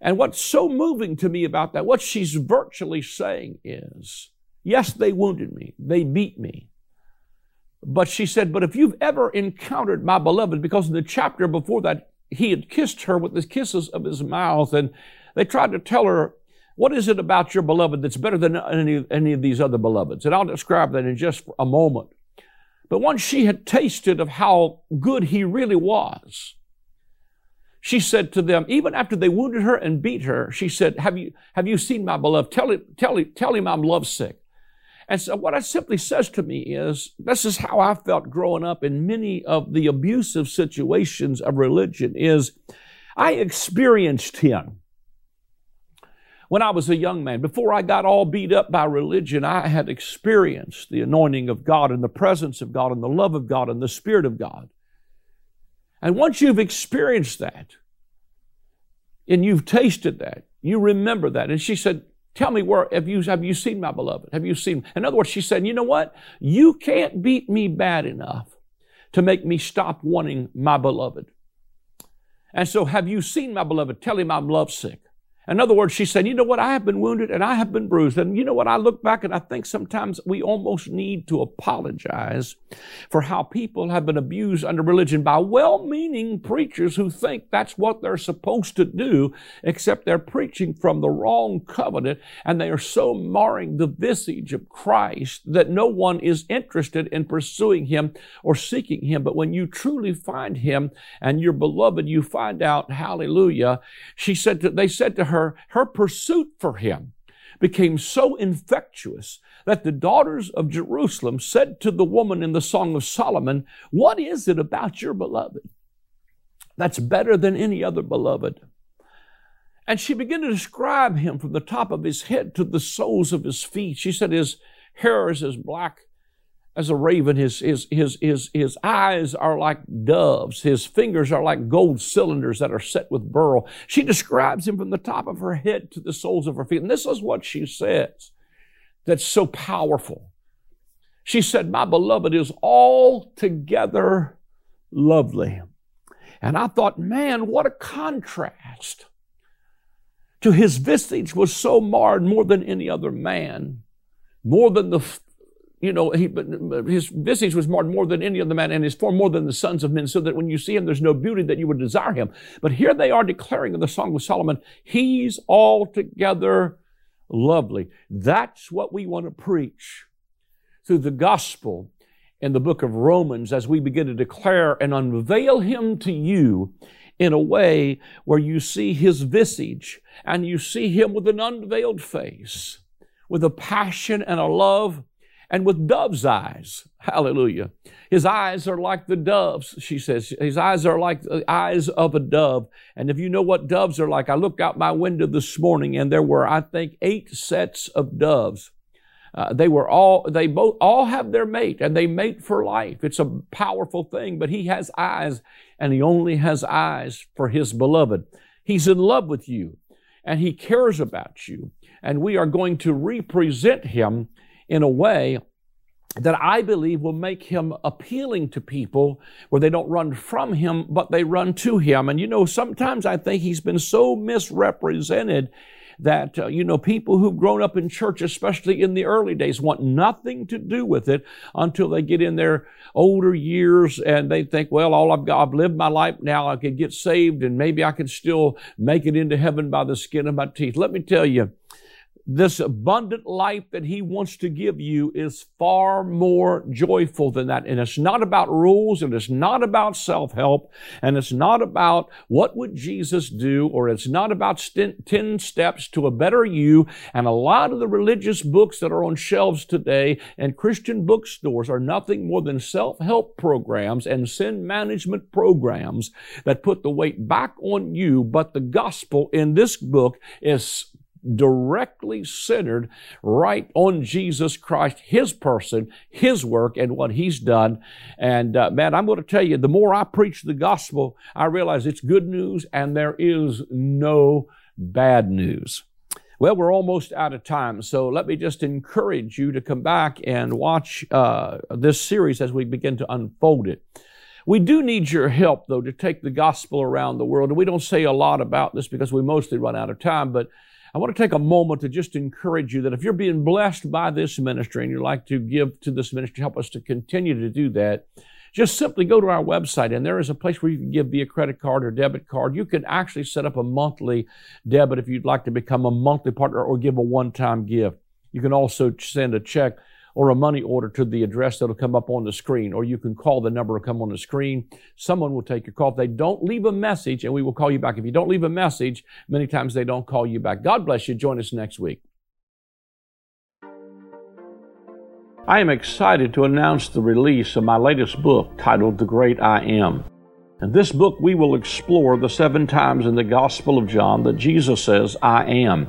And 0.00 0.16
what's 0.16 0.40
so 0.40 0.66
moving 0.66 1.14
to 1.16 1.28
me 1.28 1.44
about 1.44 1.74
that, 1.74 1.84
what 1.84 2.00
she's 2.00 2.32
virtually 2.32 3.02
saying 3.02 3.58
is, 3.62 4.30
yes, 4.64 4.94
they 4.94 5.12
wounded 5.12 5.52
me, 5.52 5.74
they 5.78 6.04
beat 6.04 6.40
me. 6.40 6.70
But 7.84 8.08
she 8.08 8.24
said, 8.24 8.50
but 8.50 8.62
if 8.62 8.74
you've 8.74 8.96
ever 8.98 9.28
encountered 9.28 10.06
my 10.06 10.18
beloved, 10.18 10.62
because 10.62 10.88
in 10.88 10.94
the 10.94 11.02
chapter 11.02 11.46
before 11.46 11.82
that, 11.82 12.08
he 12.30 12.48
had 12.48 12.70
kissed 12.70 13.02
her 13.02 13.18
with 13.18 13.34
the 13.34 13.42
kisses 13.42 13.90
of 13.90 14.04
his 14.04 14.22
mouth, 14.22 14.72
and 14.72 14.90
they 15.34 15.44
tried 15.44 15.72
to 15.72 15.78
tell 15.78 16.06
her, 16.06 16.34
what 16.76 16.94
is 16.94 17.08
it 17.08 17.18
about 17.18 17.54
your 17.54 17.62
beloved 17.62 18.00
that's 18.00 18.16
better 18.16 18.38
than 18.38 18.56
any, 18.56 19.04
any 19.10 19.34
of 19.34 19.42
these 19.42 19.60
other 19.60 19.76
beloveds? 19.76 20.24
And 20.24 20.34
I'll 20.34 20.46
describe 20.46 20.92
that 20.92 21.04
in 21.04 21.18
just 21.18 21.44
a 21.58 21.66
moment. 21.66 22.08
But 22.90 22.98
once 22.98 23.22
she 23.22 23.46
had 23.46 23.64
tasted 23.64 24.20
of 24.20 24.28
how 24.28 24.80
good 24.98 25.24
he 25.24 25.44
really 25.44 25.76
was, 25.76 26.56
she 27.80 28.00
said 28.00 28.32
to 28.32 28.42
them, 28.42 28.66
even 28.68 28.94
after 28.94 29.16
they 29.16 29.30
wounded 29.30 29.62
her 29.62 29.76
and 29.76 30.02
beat 30.02 30.24
her, 30.24 30.50
she 30.50 30.68
said, 30.68 30.98
Have 30.98 31.16
you, 31.16 31.32
have 31.54 31.66
you 31.66 31.78
seen 31.78 32.04
my 32.04 32.18
beloved? 32.18 32.52
Tell 32.52 32.70
him, 32.70 32.82
tell 32.98 33.16
him, 33.16 33.32
tell 33.34 33.54
him 33.54 33.66
I'm 33.66 33.82
lovesick. 33.82 34.42
And 35.08 35.20
so 35.20 35.36
what 35.36 35.54
it 35.54 35.64
simply 35.64 35.96
says 35.96 36.28
to 36.30 36.42
me 36.42 36.60
is, 36.60 37.12
this 37.18 37.44
is 37.44 37.58
how 37.58 37.78
I 37.80 37.94
felt 37.94 38.28
growing 38.28 38.64
up 38.64 38.84
in 38.84 39.06
many 39.06 39.44
of 39.44 39.72
the 39.72 39.86
abusive 39.86 40.48
situations 40.48 41.40
of 41.40 41.56
religion 41.56 42.14
is 42.16 42.52
I 43.16 43.32
experienced 43.32 44.38
him 44.38 44.79
when 46.50 46.62
I 46.62 46.70
was 46.70 46.90
a 46.90 46.96
young 46.96 47.22
man, 47.22 47.40
before 47.40 47.72
I 47.72 47.80
got 47.80 48.04
all 48.04 48.24
beat 48.24 48.52
up 48.52 48.72
by 48.72 48.84
religion, 48.84 49.44
I 49.44 49.68
had 49.68 49.88
experienced 49.88 50.90
the 50.90 51.00
anointing 51.00 51.48
of 51.48 51.62
God 51.62 51.92
and 51.92 52.02
the 52.02 52.08
presence 52.08 52.60
of 52.60 52.72
God 52.72 52.90
and 52.90 53.00
the 53.00 53.08
love 53.08 53.36
of 53.36 53.46
God 53.46 53.68
and 53.68 53.80
the 53.80 53.86
Spirit 53.86 54.26
of 54.26 54.36
God. 54.36 54.68
And 56.02 56.16
once 56.16 56.40
you've 56.40 56.58
experienced 56.58 57.38
that 57.38 57.76
and 59.28 59.44
you've 59.44 59.64
tasted 59.64 60.18
that, 60.18 60.48
you 60.60 60.80
remember 60.80 61.30
that. 61.30 61.50
And 61.50 61.62
she 61.62 61.76
said, 61.76 62.02
Tell 62.34 62.50
me 62.50 62.62
where 62.62 62.88
have 62.90 63.06
you 63.06 63.22
have 63.22 63.44
you 63.44 63.54
seen 63.54 63.78
my 63.78 63.92
beloved? 63.92 64.30
Have 64.32 64.44
you 64.44 64.56
seen? 64.56 64.84
In 64.96 65.04
other 65.04 65.18
words, 65.18 65.30
she 65.30 65.40
said, 65.40 65.64
you 65.64 65.72
know 65.72 65.84
what? 65.84 66.16
You 66.40 66.74
can't 66.74 67.22
beat 67.22 67.48
me 67.48 67.68
bad 67.68 68.06
enough 68.06 68.56
to 69.12 69.22
make 69.22 69.44
me 69.44 69.56
stop 69.56 70.02
wanting 70.02 70.48
my 70.52 70.78
beloved. 70.78 71.26
And 72.52 72.68
so 72.68 72.86
have 72.86 73.06
you 73.06 73.22
seen 73.22 73.54
my 73.54 73.62
beloved? 73.62 74.02
Tell 74.02 74.18
him 74.18 74.32
I'm 74.32 74.48
lovesick. 74.48 75.00
In 75.48 75.58
other 75.58 75.74
words, 75.74 75.92
she 75.92 76.04
said, 76.04 76.26
You 76.26 76.34
know 76.34 76.44
what? 76.44 76.58
I 76.58 76.72
have 76.74 76.84
been 76.84 77.00
wounded 77.00 77.30
and 77.30 77.42
I 77.42 77.54
have 77.54 77.72
been 77.72 77.88
bruised. 77.88 78.18
And 78.18 78.36
you 78.36 78.44
know 78.44 78.52
what? 78.52 78.68
I 78.68 78.76
look 78.76 79.02
back 79.02 79.24
and 79.24 79.34
I 79.34 79.38
think 79.38 79.64
sometimes 79.64 80.20
we 80.26 80.42
almost 80.42 80.88
need 80.88 81.26
to 81.28 81.40
apologize 81.40 82.56
for 83.08 83.22
how 83.22 83.42
people 83.42 83.88
have 83.88 84.04
been 84.04 84.18
abused 84.18 84.64
under 84.64 84.82
religion 84.82 85.22
by 85.22 85.38
well 85.38 85.86
meaning 85.86 86.40
preachers 86.40 86.96
who 86.96 87.08
think 87.08 87.44
that's 87.50 87.78
what 87.78 88.02
they're 88.02 88.18
supposed 88.18 88.76
to 88.76 88.84
do, 88.84 89.32
except 89.62 90.04
they're 90.04 90.18
preaching 90.18 90.74
from 90.74 91.00
the 91.00 91.10
wrong 91.10 91.60
covenant 91.60 92.20
and 92.44 92.60
they 92.60 92.68
are 92.68 92.78
so 92.78 93.14
marring 93.14 93.78
the 93.78 93.86
visage 93.86 94.52
of 94.52 94.68
Christ 94.68 95.42
that 95.46 95.70
no 95.70 95.86
one 95.86 96.20
is 96.20 96.44
interested 96.50 97.06
in 97.08 97.24
pursuing 97.24 97.86
him 97.86 98.12
or 98.42 98.54
seeking 98.54 99.06
him. 99.06 99.22
But 99.22 99.36
when 99.36 99.54
you 99.54 99.66
truly 99.66 100.12
find 100.12 100.58
him 100.58 100.90
and 101.20 101.40
your 101.40 101.54
beloved, 101.54 102.08
you 102.08 102.22
find 102.22 102.62
out, 102.62 102.92
hallelujah. 102.92 103.80
She 104.14 104.34
said, 104.34 104.60
to, 104.60 104.70
they 104.70 104.86
said 104.86 105.16
to 105.16 105.24
her, 105.26 105.29
her, 105.30 105.56
her 105.70 105.86
pursuit 105.86 106.52
for 106.58 106.76
him 106.76 107.12
became 107.58 107.98
so 107.98 108.36
infectious 108.36 109.40
that 109.66 109.84
the 109.84 109.92
daughters 109.92 110.50
of 110.50 110.70
Jerusalem 110.70 111.40
said 111.40 111.80
to 111.80 111.90
the 111.90 112.04
woman 112.04 112.42
in 112.42 112.52
the 112.52 112.60
Song 112.60 112.94
of 112.94 113.04
Solomon, 113.04 113.66
What 113.90 114.18
is 114.18 114.48
it 114.48 114.58
about 114.58 115.02
your 115.02 115.14
beloved 115.14 115.68
that's 116.76 116.98
better 116.98 117.36
than 117.36 117.56
any 117.56 117.84
other 117.84 118.02
beloved? 118.02 118.60
And 119.86 120.00
she 120.00 120.14
began 120.14 120.42
to 120.42 120.50
describe 120.50 121.16
him 121.16 121.38
from 121.38 121.52
the 121.52 121.60
top 121.60 121.90
of 121.90 122.04
his 122.04 122.22
head 122.22 122.54
to 122.54 122.64
the 122.64 122.80
soles 122.80 123.32
of 123.32 123.44
his 123.44 123.64
feet. 123.64 123.98
She 123.98 124.12
said 124.12 124.32
his 124.32 124.56
hair 124.94 125.28
is 125.30 125.42
as 125.42 125.56
black 125.56 126.02
as 126.76 126.90
a 126.90 126.96
raven. 126.96 127.36
His, 127.36 127.58
his, 127.60 127.86
his, 127.90 128.18
his, 128.20 128.50
his 128.52 128.78
eyes 128.82 129.34
are 129.34 129.58
like 129.58 129.80
doves. 130.04 130.62
His 130.62 130.86
fingers 130.86 131.32
are 131.32 131.42
like 131.42 131.68
gold 131.68 132.00
cylinders 132.00 132.58
that 132.60 132.72
are 132.72 132.80
set 132.80 133.10
with 133.10 133.32
beryl. 133.32 133.68
She 133.86 134.02
describes 134.02 134.66
him 134.66 134.78
from 134.78 134.90
the 134.90 134.98
top 134.98 135.26
of 135.26 135.40
her 135.40 135.54
head 135.54 135.90
to 135.92 136.00
the 136.00 136.12
soles 136.12 136.46
of 136.46 136.56
her 136.56 136.64
feet. 136.64 136.82
And 136.82 136.90
this 136.90 137.06
is 137.06 137.22
what 137.22 137.44
she 137.44 137.66
says 137.66 138.32
that's 139.04 139.24
so 139.24 139.46
powerful. 139.46 140.30
She 141.24 141.42
said, 141.42 141.70
My 141.70 141.84
beloved 141.84 142.34
is 142.34 142.52
altogether 142.62 144.38
lovely. 144.90 145.62
And 146.42 146.56
I 146.56 146.68
thought, 146.68 146.98
man, 146.98 147.46
what 147.46 147.66
a 147.66 147.70
contrast 147.70 149.06
to 150.40 150.52
his 150.52 150.78
visage 150.78 151.34
was 151.34 151.54
so 151.54 151.80
marred 151.80 152.22
more 152.22 152.44
than 152.44 152.64
any 152.64 152.88
other 152.88 153.12
man, 153.12 153.82
more 154.42 154.70
than 154.70 154.90
the 154.90 155.00
you 155.80 155.94
know, 155.94 156.10
he, 156.10 156.28
his 156.86 157.08
visage 157.08 157.54
was 157.54 157.66
marred 157.66 157.90
more 157.90 158.06
than 158.06 158.22
any 158.22 158.40
other 158.40 158.54
man, 158.54 158.70
and 158.70 158.84
his 158.84 158.94
form 158.94 159.16
more 159.16 159.30
than 159.30 159.46
the 159.46 159.52
sons 159.52 159.82
of 159.82 159.90
men, 159.90 160.06
so 160.06 160.20
that 160.20 160.36
when 160.36 160.50
you 160.50 160.58
see 160.58 160.76
him, 160.76 160.84
there's 160.84 161.00
no 161.00 161.14
beauty 161.14 161.42
that 161.44 161.58
you 161.58 161.66
would 161.66 161.78
desire 161.78 162.12
him. 162.12 162.30
But 162.60 162.72
here 162.72 162.92
they 162.92 163.10
are 163.10 163.24
declaring 163.24 163.72
in 163.72 163.80
the 163.80 163.88
Song 163.88 164.14
of 164.14 164.22
Solomon, 164.22 164.58
he's 164.84 165.40
altogether 165.48 166.78
lovely. 167.30 167.88
That's 168.10 168.70
what 168.70 168.92
we 168.92 169.06
want 169.06 169.24
to 169.24 169.30
preach 169.30 170.04
through 170.86 170.98
the 170.98 171.10
gospel 171.10 171.90
in 172.42 172.52
the 172.52 172.60
book 172.60 172.82
of 172.82 172.94
Romans 172.94 173.52
as 173.52 173.66
we 173.66 173.80
begin 173.80 174.06
to 174.06 174.14
declare 174.14 174.82
and 174.82 174.92
unveil 174.92 175.60
him 175.60 175.98
to 176.00 176.12
you 176.12 176.74
in 177.18 177.32
a 177.32 177.38
way 177.38 178.00
where 178.24 178.38
you 178.38 178.60
see 178.60 178.92
his 178.92 179.22
visage 179.22 180.00
and 180.24 180.46
you 180.46 180.58
see 180.58 180.88
him 180.88 181.14
with 181.14 181.28
an 181.28 181.40
unveiled 181.40 182.02
face, 182.02 182.80
with 183.28 183.44
a 183.44 183.50
passion 183.50 184.22
and 184.22 184.40
a 184.40 184.46
love 184.46 185.04
and 185.50 185.66
with 185.66 185.88
dove's 185.88 186.24
eyes. 186.24 186.86
Hallelujah. 186.98 187.70
His 188.10 188.24
eyes 188.24 188.68
are 188.68 188.78
like 188.78 189.06
the 189.06 189.16
doves, 189.16 189.74
she 189.78 189.98
says. 189.98 190.32
His 190.40 190.56
eyes 190.56 190.86
are 190.86 190.98
like 190.98 191.22
the 191.22 191.44
eyes 191.48 191.88
of 191.88 192.14
a 192.14 192.20
dove. 192.20 192.68
And 192.94 193.10
if 193.10 193.18
you 193.18 193.28
know 193.28 193.42
what 193.42 193.66
doves 193.66 193.98
are 193.98 194.08
like, 194.08 194.28
I 194.28 194.36
looked 194.36 194.60
out 194.60 194.78
my 194.78 194.92
window 194.92 195.26
this 195.26 195.58
morning 195.58 195.96
and 195.96 196.10
there 196.10 196.22
were, 196.22 196.46
I 196.46 196.60
think, 196.60 196.96
eight 197.02 197.30
sets 197.30 197.88
of 197.88 198.18
doves. 198.18 198.70
Uh, 199.34 199.52
they 199.52 199.68
were 199.68 199.88
all, 199.88 200.26
they 200.30 200.46
both, 200.46 200.76
all 200.80 201.06
have 201.06 201.32
their 201.32 201.46
mate 201.46 201.80
and 201.80 201.96
they 201.96 202.06
mate 202.06 202.42
for 202.44 202.64
life. 202.64 203.02
It's 203.02 203.20
a 203.20 203.40
powerful 203.50 204.04
thing, 204.04 204.38
but 204.38 204.50
he 204.50 204.66
has 204.66 204.90
eyes 204.98 205.40
and 205.78 205.92
he 205.92 206.02
only 206.02 206.36
has 206.36 206.64
eyes 206.64 207.26
for 207.36 207.48
his 207.48 207.72
beloved. 207.72 208.24
He's 208.62 208.88
in 208.88 208.98
love 208.98 209.26
with 209.26 209.48
you 209.48 209.78
and 210.24 210.40
he 210.40 210.52
cares 210.52 211.00
about 211.00 211.48
you. 211.48 211.70
And 212.02 212.20
we 212.20 212.36
are 212.36 212.46
going 212.46 212.78
to 212.78 212.92
represent 212.92 213.86
him 213.86 214.28
in 214.70 214.82
a 214.82 214.88
way 214.88 215.38
that 216.16 216.40
I 216.40 216.62
believe 216.62 217.02
will 217.02 217.12
make 217.12 217.44
him 217.44 217.74
appealing 217.84 218.48
to 218.50 218.60
people 218.60 219.20
where 219.48 219.60
they 219.60 219.70
don't 219.70 219.88
run 219.88 220.14
from 220.14 220.54
him, 220.54 220.86
but 220.88 221.10
they 221.10 221.22
run 221.22 221.54
to 221.54 221.78
him. 221.78 222.08
And 222.08 222.18
you 222.18 222.26
know, 222.26 222.46
sometimes 222.46 223.06
I 223.06 223.16
think 223.16 223.42
he's 223.42 223.60
been 223.60 223.78
so 223.78 224.16
misrepresented 224.16 225.50
that, 226.02 226.38
uh, 226.38 226.46
you 226.46 226.64
know, 226.64 226.78
people 226.78 227.18
who've 227.18 227.36
grown 227.36 227.62
up 227.62 227.76
in 227.76 227.88
church, 227.88 228.22
especially 228.22 228.82
in 228.82 228.94
the 228.94 229.04
early 229.04 229.34
days, 229.34 229.60
want 229.60 229.82
nothing 229.82 230.46
to 230.46 230.58
do 230.58 230.84
with 230.84 231.08
it 231.08 231.24
until 231.54 231.88
they 231.88 232.02
get 232.02 232.22
in 232.22 232.36
their 232.36 232.66
older 232.94 233.34
years 233.34 233.98
and 233.98 234.30
they 234.30 234.42
think, 234.42 234.70
well, 234.70 234.94
all 234.94 235.12
I've 235.12 235.26
got, 235.26 235.42
I've 235.42 235.54
lived 235.54 235.76
my 235.76 235.88
life 235.88 236.16
now. 236.20 236.48
I 236.48 236.56
could 236.56 236.78
get 236.78 236.92
saved 236.92 237.42
and 237.42 237.58
maybe 237.58 237.84
I 237.84 237.92
can 237.92 238.08
still 238.08 238.56
make 238.78 239.06
it 239.06 239.16
into 239.16 239.36
heaven 239.36 239.70
by 239.70 239.84
the 239.84 239.96
skin 239.96 240.26
of 240.26 240.34
my 240.34 240.46
teeth. 240.46 240.76
Let 240.76 240.90
me 240.90 241.00
tell 241.00 241.26
you, 241.26 241.52
this 242.32 242.60
abundant 242.60 243.26
life 243.26 243.64
that 243.72 243.84
he 243.84 244.00
wants 244.00 244.36
to 244.36 244.48
give 244.48 244.80
you 244.80 245.10
is 245.16 245.46
far 245.58 246.04
more 246.04 246.64
joyful 246.70 247.32
than 247.32 247.48
that. 247.48 247.66
And 247.66 247.80
it's 247.80 247.98
not 247.98 248.22
about 248.22 248.48
rules 248.48 249.02
and 249.02 249.12
it's 249.12 249.28
not 249.28 249.64
about 249.64 249.96
self-help 249.96 250.72
and 251.02 251.16
it's 251.16 251.32
not 251.32 251.60
about 251.60 252.08
what 252.28 252.56
would 252.56 252.76
Jesus 252.76 253.30
do 253.30 253.66
or 253.66 253.88
it's 253.88 254.06
not 254.06 254.30
about 254.30 254.64
10 255.04 255.38
steps 255.40 255.88
to 255.88 256.06
a 256.06 256.12
better 256.12 256.44
you. 256.44 256.86
And 257.12 257.26
a 257.26 257.32
lot 257.32 257.72
of 257.72 257.80
the 257.80 257.88
religious 257.88 258.42
books 258.42 258.78
that 258.78 258.92
are 258.92 259.02
on 259.02 259.16
shelves 259.16 259.64
today 259.64 260.20
and 260.38 260.56
Christian 260.56 261.04
bookstores 261.04 261.68
are 261.68 261.80
nothing 261.80 262.28
more 262.28 262.42
than 262.42 262.60
self-help 262.60 263.38
programs 263.38 264.06
and 264.06 264.28
sin 264.28 264.64
management 264.64 265.32
programs 265.32 266.12
that 266.44 266.62
put 266.62 266.84
the 266.84 266.90
weight 266.90 267.26
back 267.26 267.54
on 267.60 267.96
you. 267.96 268.22
But 268.22 268.54
the 268.54 268.60
gospel 268.60 269.30
in 269.32 269.54
this 269.54 269.76
book 269.76 270.16
is 270.40 270.84
directly 271.36 272.24
centered 272.24 272.88
right 273.22 273.70
on 273.74 274.04
Jesus 274.04 274.56
Christ, 274.56 274.98
His 275.00 275.32
person, 275.32 275.88
His 276.08 276.44
work, 276.44 276.76
and 276.76 276.96
what 276.96 277.12
He's 277.12 277.38
done. 277.38 277.80
And 278.18 278.56
uh, 278.56 278.70
man, 278.70 278.94
I'm 278.94 279.06
going 279.06 279.18
to 279.18 279.22
tell 279.22 279.42
you, 279.42 279.56
the 279.56 279.68
more 279.68 279.94
I 279.94 280.04
preach 280.04 280.42
the 280.42 280.54
gospel, 280.54 281.16
I 281.34 281.46
realize 281.46 281.86
it's 281.86 282.00
good 282.00 282.26
news 282.26 282.66
and 282.72 282.96
there 282.96 283.16
is 283.18 283.62
no 283.70 284.48
bad 284.76 285.30
news. 285.30 285.84
Well, 286.38 286.56
we're 286.56 286.72
almost 286.72 287.12
out 287.12 287.34
of 287.34 287.44
time, 287.44 287.82
so 287.82 288.08
let 288.08 288.26
me 288.26 288.34
just 288.34 288.62
encourage 288.62 289.36
you 289.36 289.52
to 289.52 289.60
come 289.60 289.82
back 289.82 290.20
and 290.24 290.54
watch 290.54 291.04
uh, 291.10 291.58
this 291.68 292.00
series 292.00 292.40
as 292.40 292.50
we 292.50 292.64
begin 292.64 292.96
to 292.96 293.12
unfold 293.12 293.68
it. 293.68 293.82
We 294.46 294.58
do 294.58 294.82
need 294.82 295.10
your 295.10 295.28
help, 295.28 295.66
though, 295.66 295.82
to 295.82 295.92
take 295.92 296.22
the 296.22 296.30
gospel 296.30 296.80
around 296.80 297.18
the 297.18 297.26
world. 297.26 297.50
And 297.50 297.58
we 297.58 297.66
don't 297.66 297.82
say 297.82 298.04
a 298.04 298.12
lot 298.12 298.40
about 298.40 298.74
this 298.74 298.88
because 298.88 299.12
we 299.12 299.22
mostly 299.22 299.58
run 299.58 299.76
out 299.76 299.90
of 299.90 299.98
time, 299.98 300.32
but 300.32 300.48
I 300.92 300.98
want 300.98 301.14
to 301.14 301.22
take 301.22 301.32
a 301.32 301.38
moment 301.38 301.82
to 301.82 301.88
just 301.88 302.16
encourage 302.16 302.74
you 302.74 302.82
that 302.82 302.92
if 302.92 303.04
you're 303.04 303.12
being 303.12 303.44
blessed 303.44 303.90
by 303.90 304.10
this 304.10 304.38
ministry 304.38 304.82
and 304.82 304.90
you'd 304.90 305.02
like 305.02 305.24
to 305.26 305.38
give 305.38 305.78
to 305.80 305.90
this 305.92 306.12
ministry, 306.12 306.40
help 306.40 306.56
us 306.56 306.68
to 306.70 306.80
continue 306.80 307.38
to 307.38 307.48
do 307.48 307.70
that, 307.70 308.06
just 308.52 308.76
simply 308.76 309.04
go 309.04 309.20
to 309.20 309.28
our 309.28 309.44
website 309.44 309.94
and 309.94 310.04
there 310.04 310.18
is 310.18 310.30
a 310.30 310.34
place 310.34 310.60
where 310.60 310.72
you 310.72 310.78
can 310.78 310.90
give 310.90 311.06
via 311.06 311.26
credit 311.26 311.60
card 311.60 311.84
or 311.84 311.92
debit 311.92 312.26
card. 312.26 312.56
You 312.56 312.64
can 312.64 312.84
actually 312.86 313.24
set 313.24 313.46
up 313.46 313.56
a 313.56 313.62
monthly 313.62 314.26
debit 314.66 314.98
if 314.98 315.06
you'd 315.06 315.24
like 315.24 315.44
to 315.44 315.52
become 315.52 315.84
a 315.84 315.90
monthly 315.92 316.32
partner 316.32 316.62
or 316.62 316.76
give 316.76 316.98
a 316.98 317.02
one-time 317.02 317.66
gift. 317.66 317.98
You 318.32 318.40
can 318.40 318.52
also 318.52 318.92
send 318.98 319.34
a 319.34 319.40
check 319.40 319.76
or 320.20 320.28
a 320.28 320.34
money 320.34 320.60
order 320.60 320.90
to 320.90 321.02
the 321.06 321.22
address 321.22 321.58
that'll 321.58 321.74
come 321.74 321.94
up 321.94 322.10
on 322.10 322.24
the 322.24 322.32
screen, 322.32 322.74
or 322.74 322.84
you 322.84 322.98
can 322.98 323.14
call 323.14 323.40
the 323.40 323.48
number 323.48 323.78
to 323.78 323.82
come 323.82 324.02
on 324.02 324.10
the 324.10 324.18
screen. 324.18 324.68
Someone 324.94 325.32
will 325.32 325.40
take 325.40 325.66
your 325.66 325.72
call. 325.72 325.92
If 325.92 325.96
they 325.96 326.08
don't 326.08 326.44
leave 326.44 326.66
a 326.66 326.72
message, 326.72 327.24
and 327.24 327.32
we 327.32 327.40
will 327.40 327.54
call 327.54 327.70
you 327.70 327.78
back. 327.78 327.96
If 327.96 328.04
you 328.04 328.10
don't 328.10 328.28
leave 328.28 328.42
a 328.42 328.50
message, 328.50 329.02
many 329.30 329.46
times 329.46 329.72
they 329.72 329.82
don't 329.82 330.06
call 330.06 330.26
you 330.26 330.38
back. 330.38 330.62
God 330.62 330.84
bless 330.84 331.08
you. 331.08 331.14
Join 331.14 331.38
us 331.38 331.54
next 331.54 331.78
week. 331.78 332.02
I 335.48 335.58
am 335.60 335.70
excited 335.70 336.34
to 336.34 336.44
announce 336.44 336.90
the 336.90 337.00
release 337.00 337.56
of 337.56 337.64
my 337.64 337.78
latest 337.78 338.20
book 338.20 338.58
titled 338.58 338.98
The 338.98 339.06
Great 339.06 339.40
I 339.40 339.64
Am. 339.64 340.04
In 340.60 340.72
this 340.72 340.92
book, 340.92 341.16
we 341.22 341.34
will 341.34 341.54
explore 341.54 342.18
the 342.18 342.28
seven 342.28 342.66
times 342.66 343.06
in 343.06 343.14
the 343.14 343.24
Gospel 343.24 343.78
of 343.78 343.88
John 343.88 344.24
that 344.24 344.36
Jesus 344.36 344.84
says, 344.84 345.16
I 345.22 345.46
am. 345.46 345.88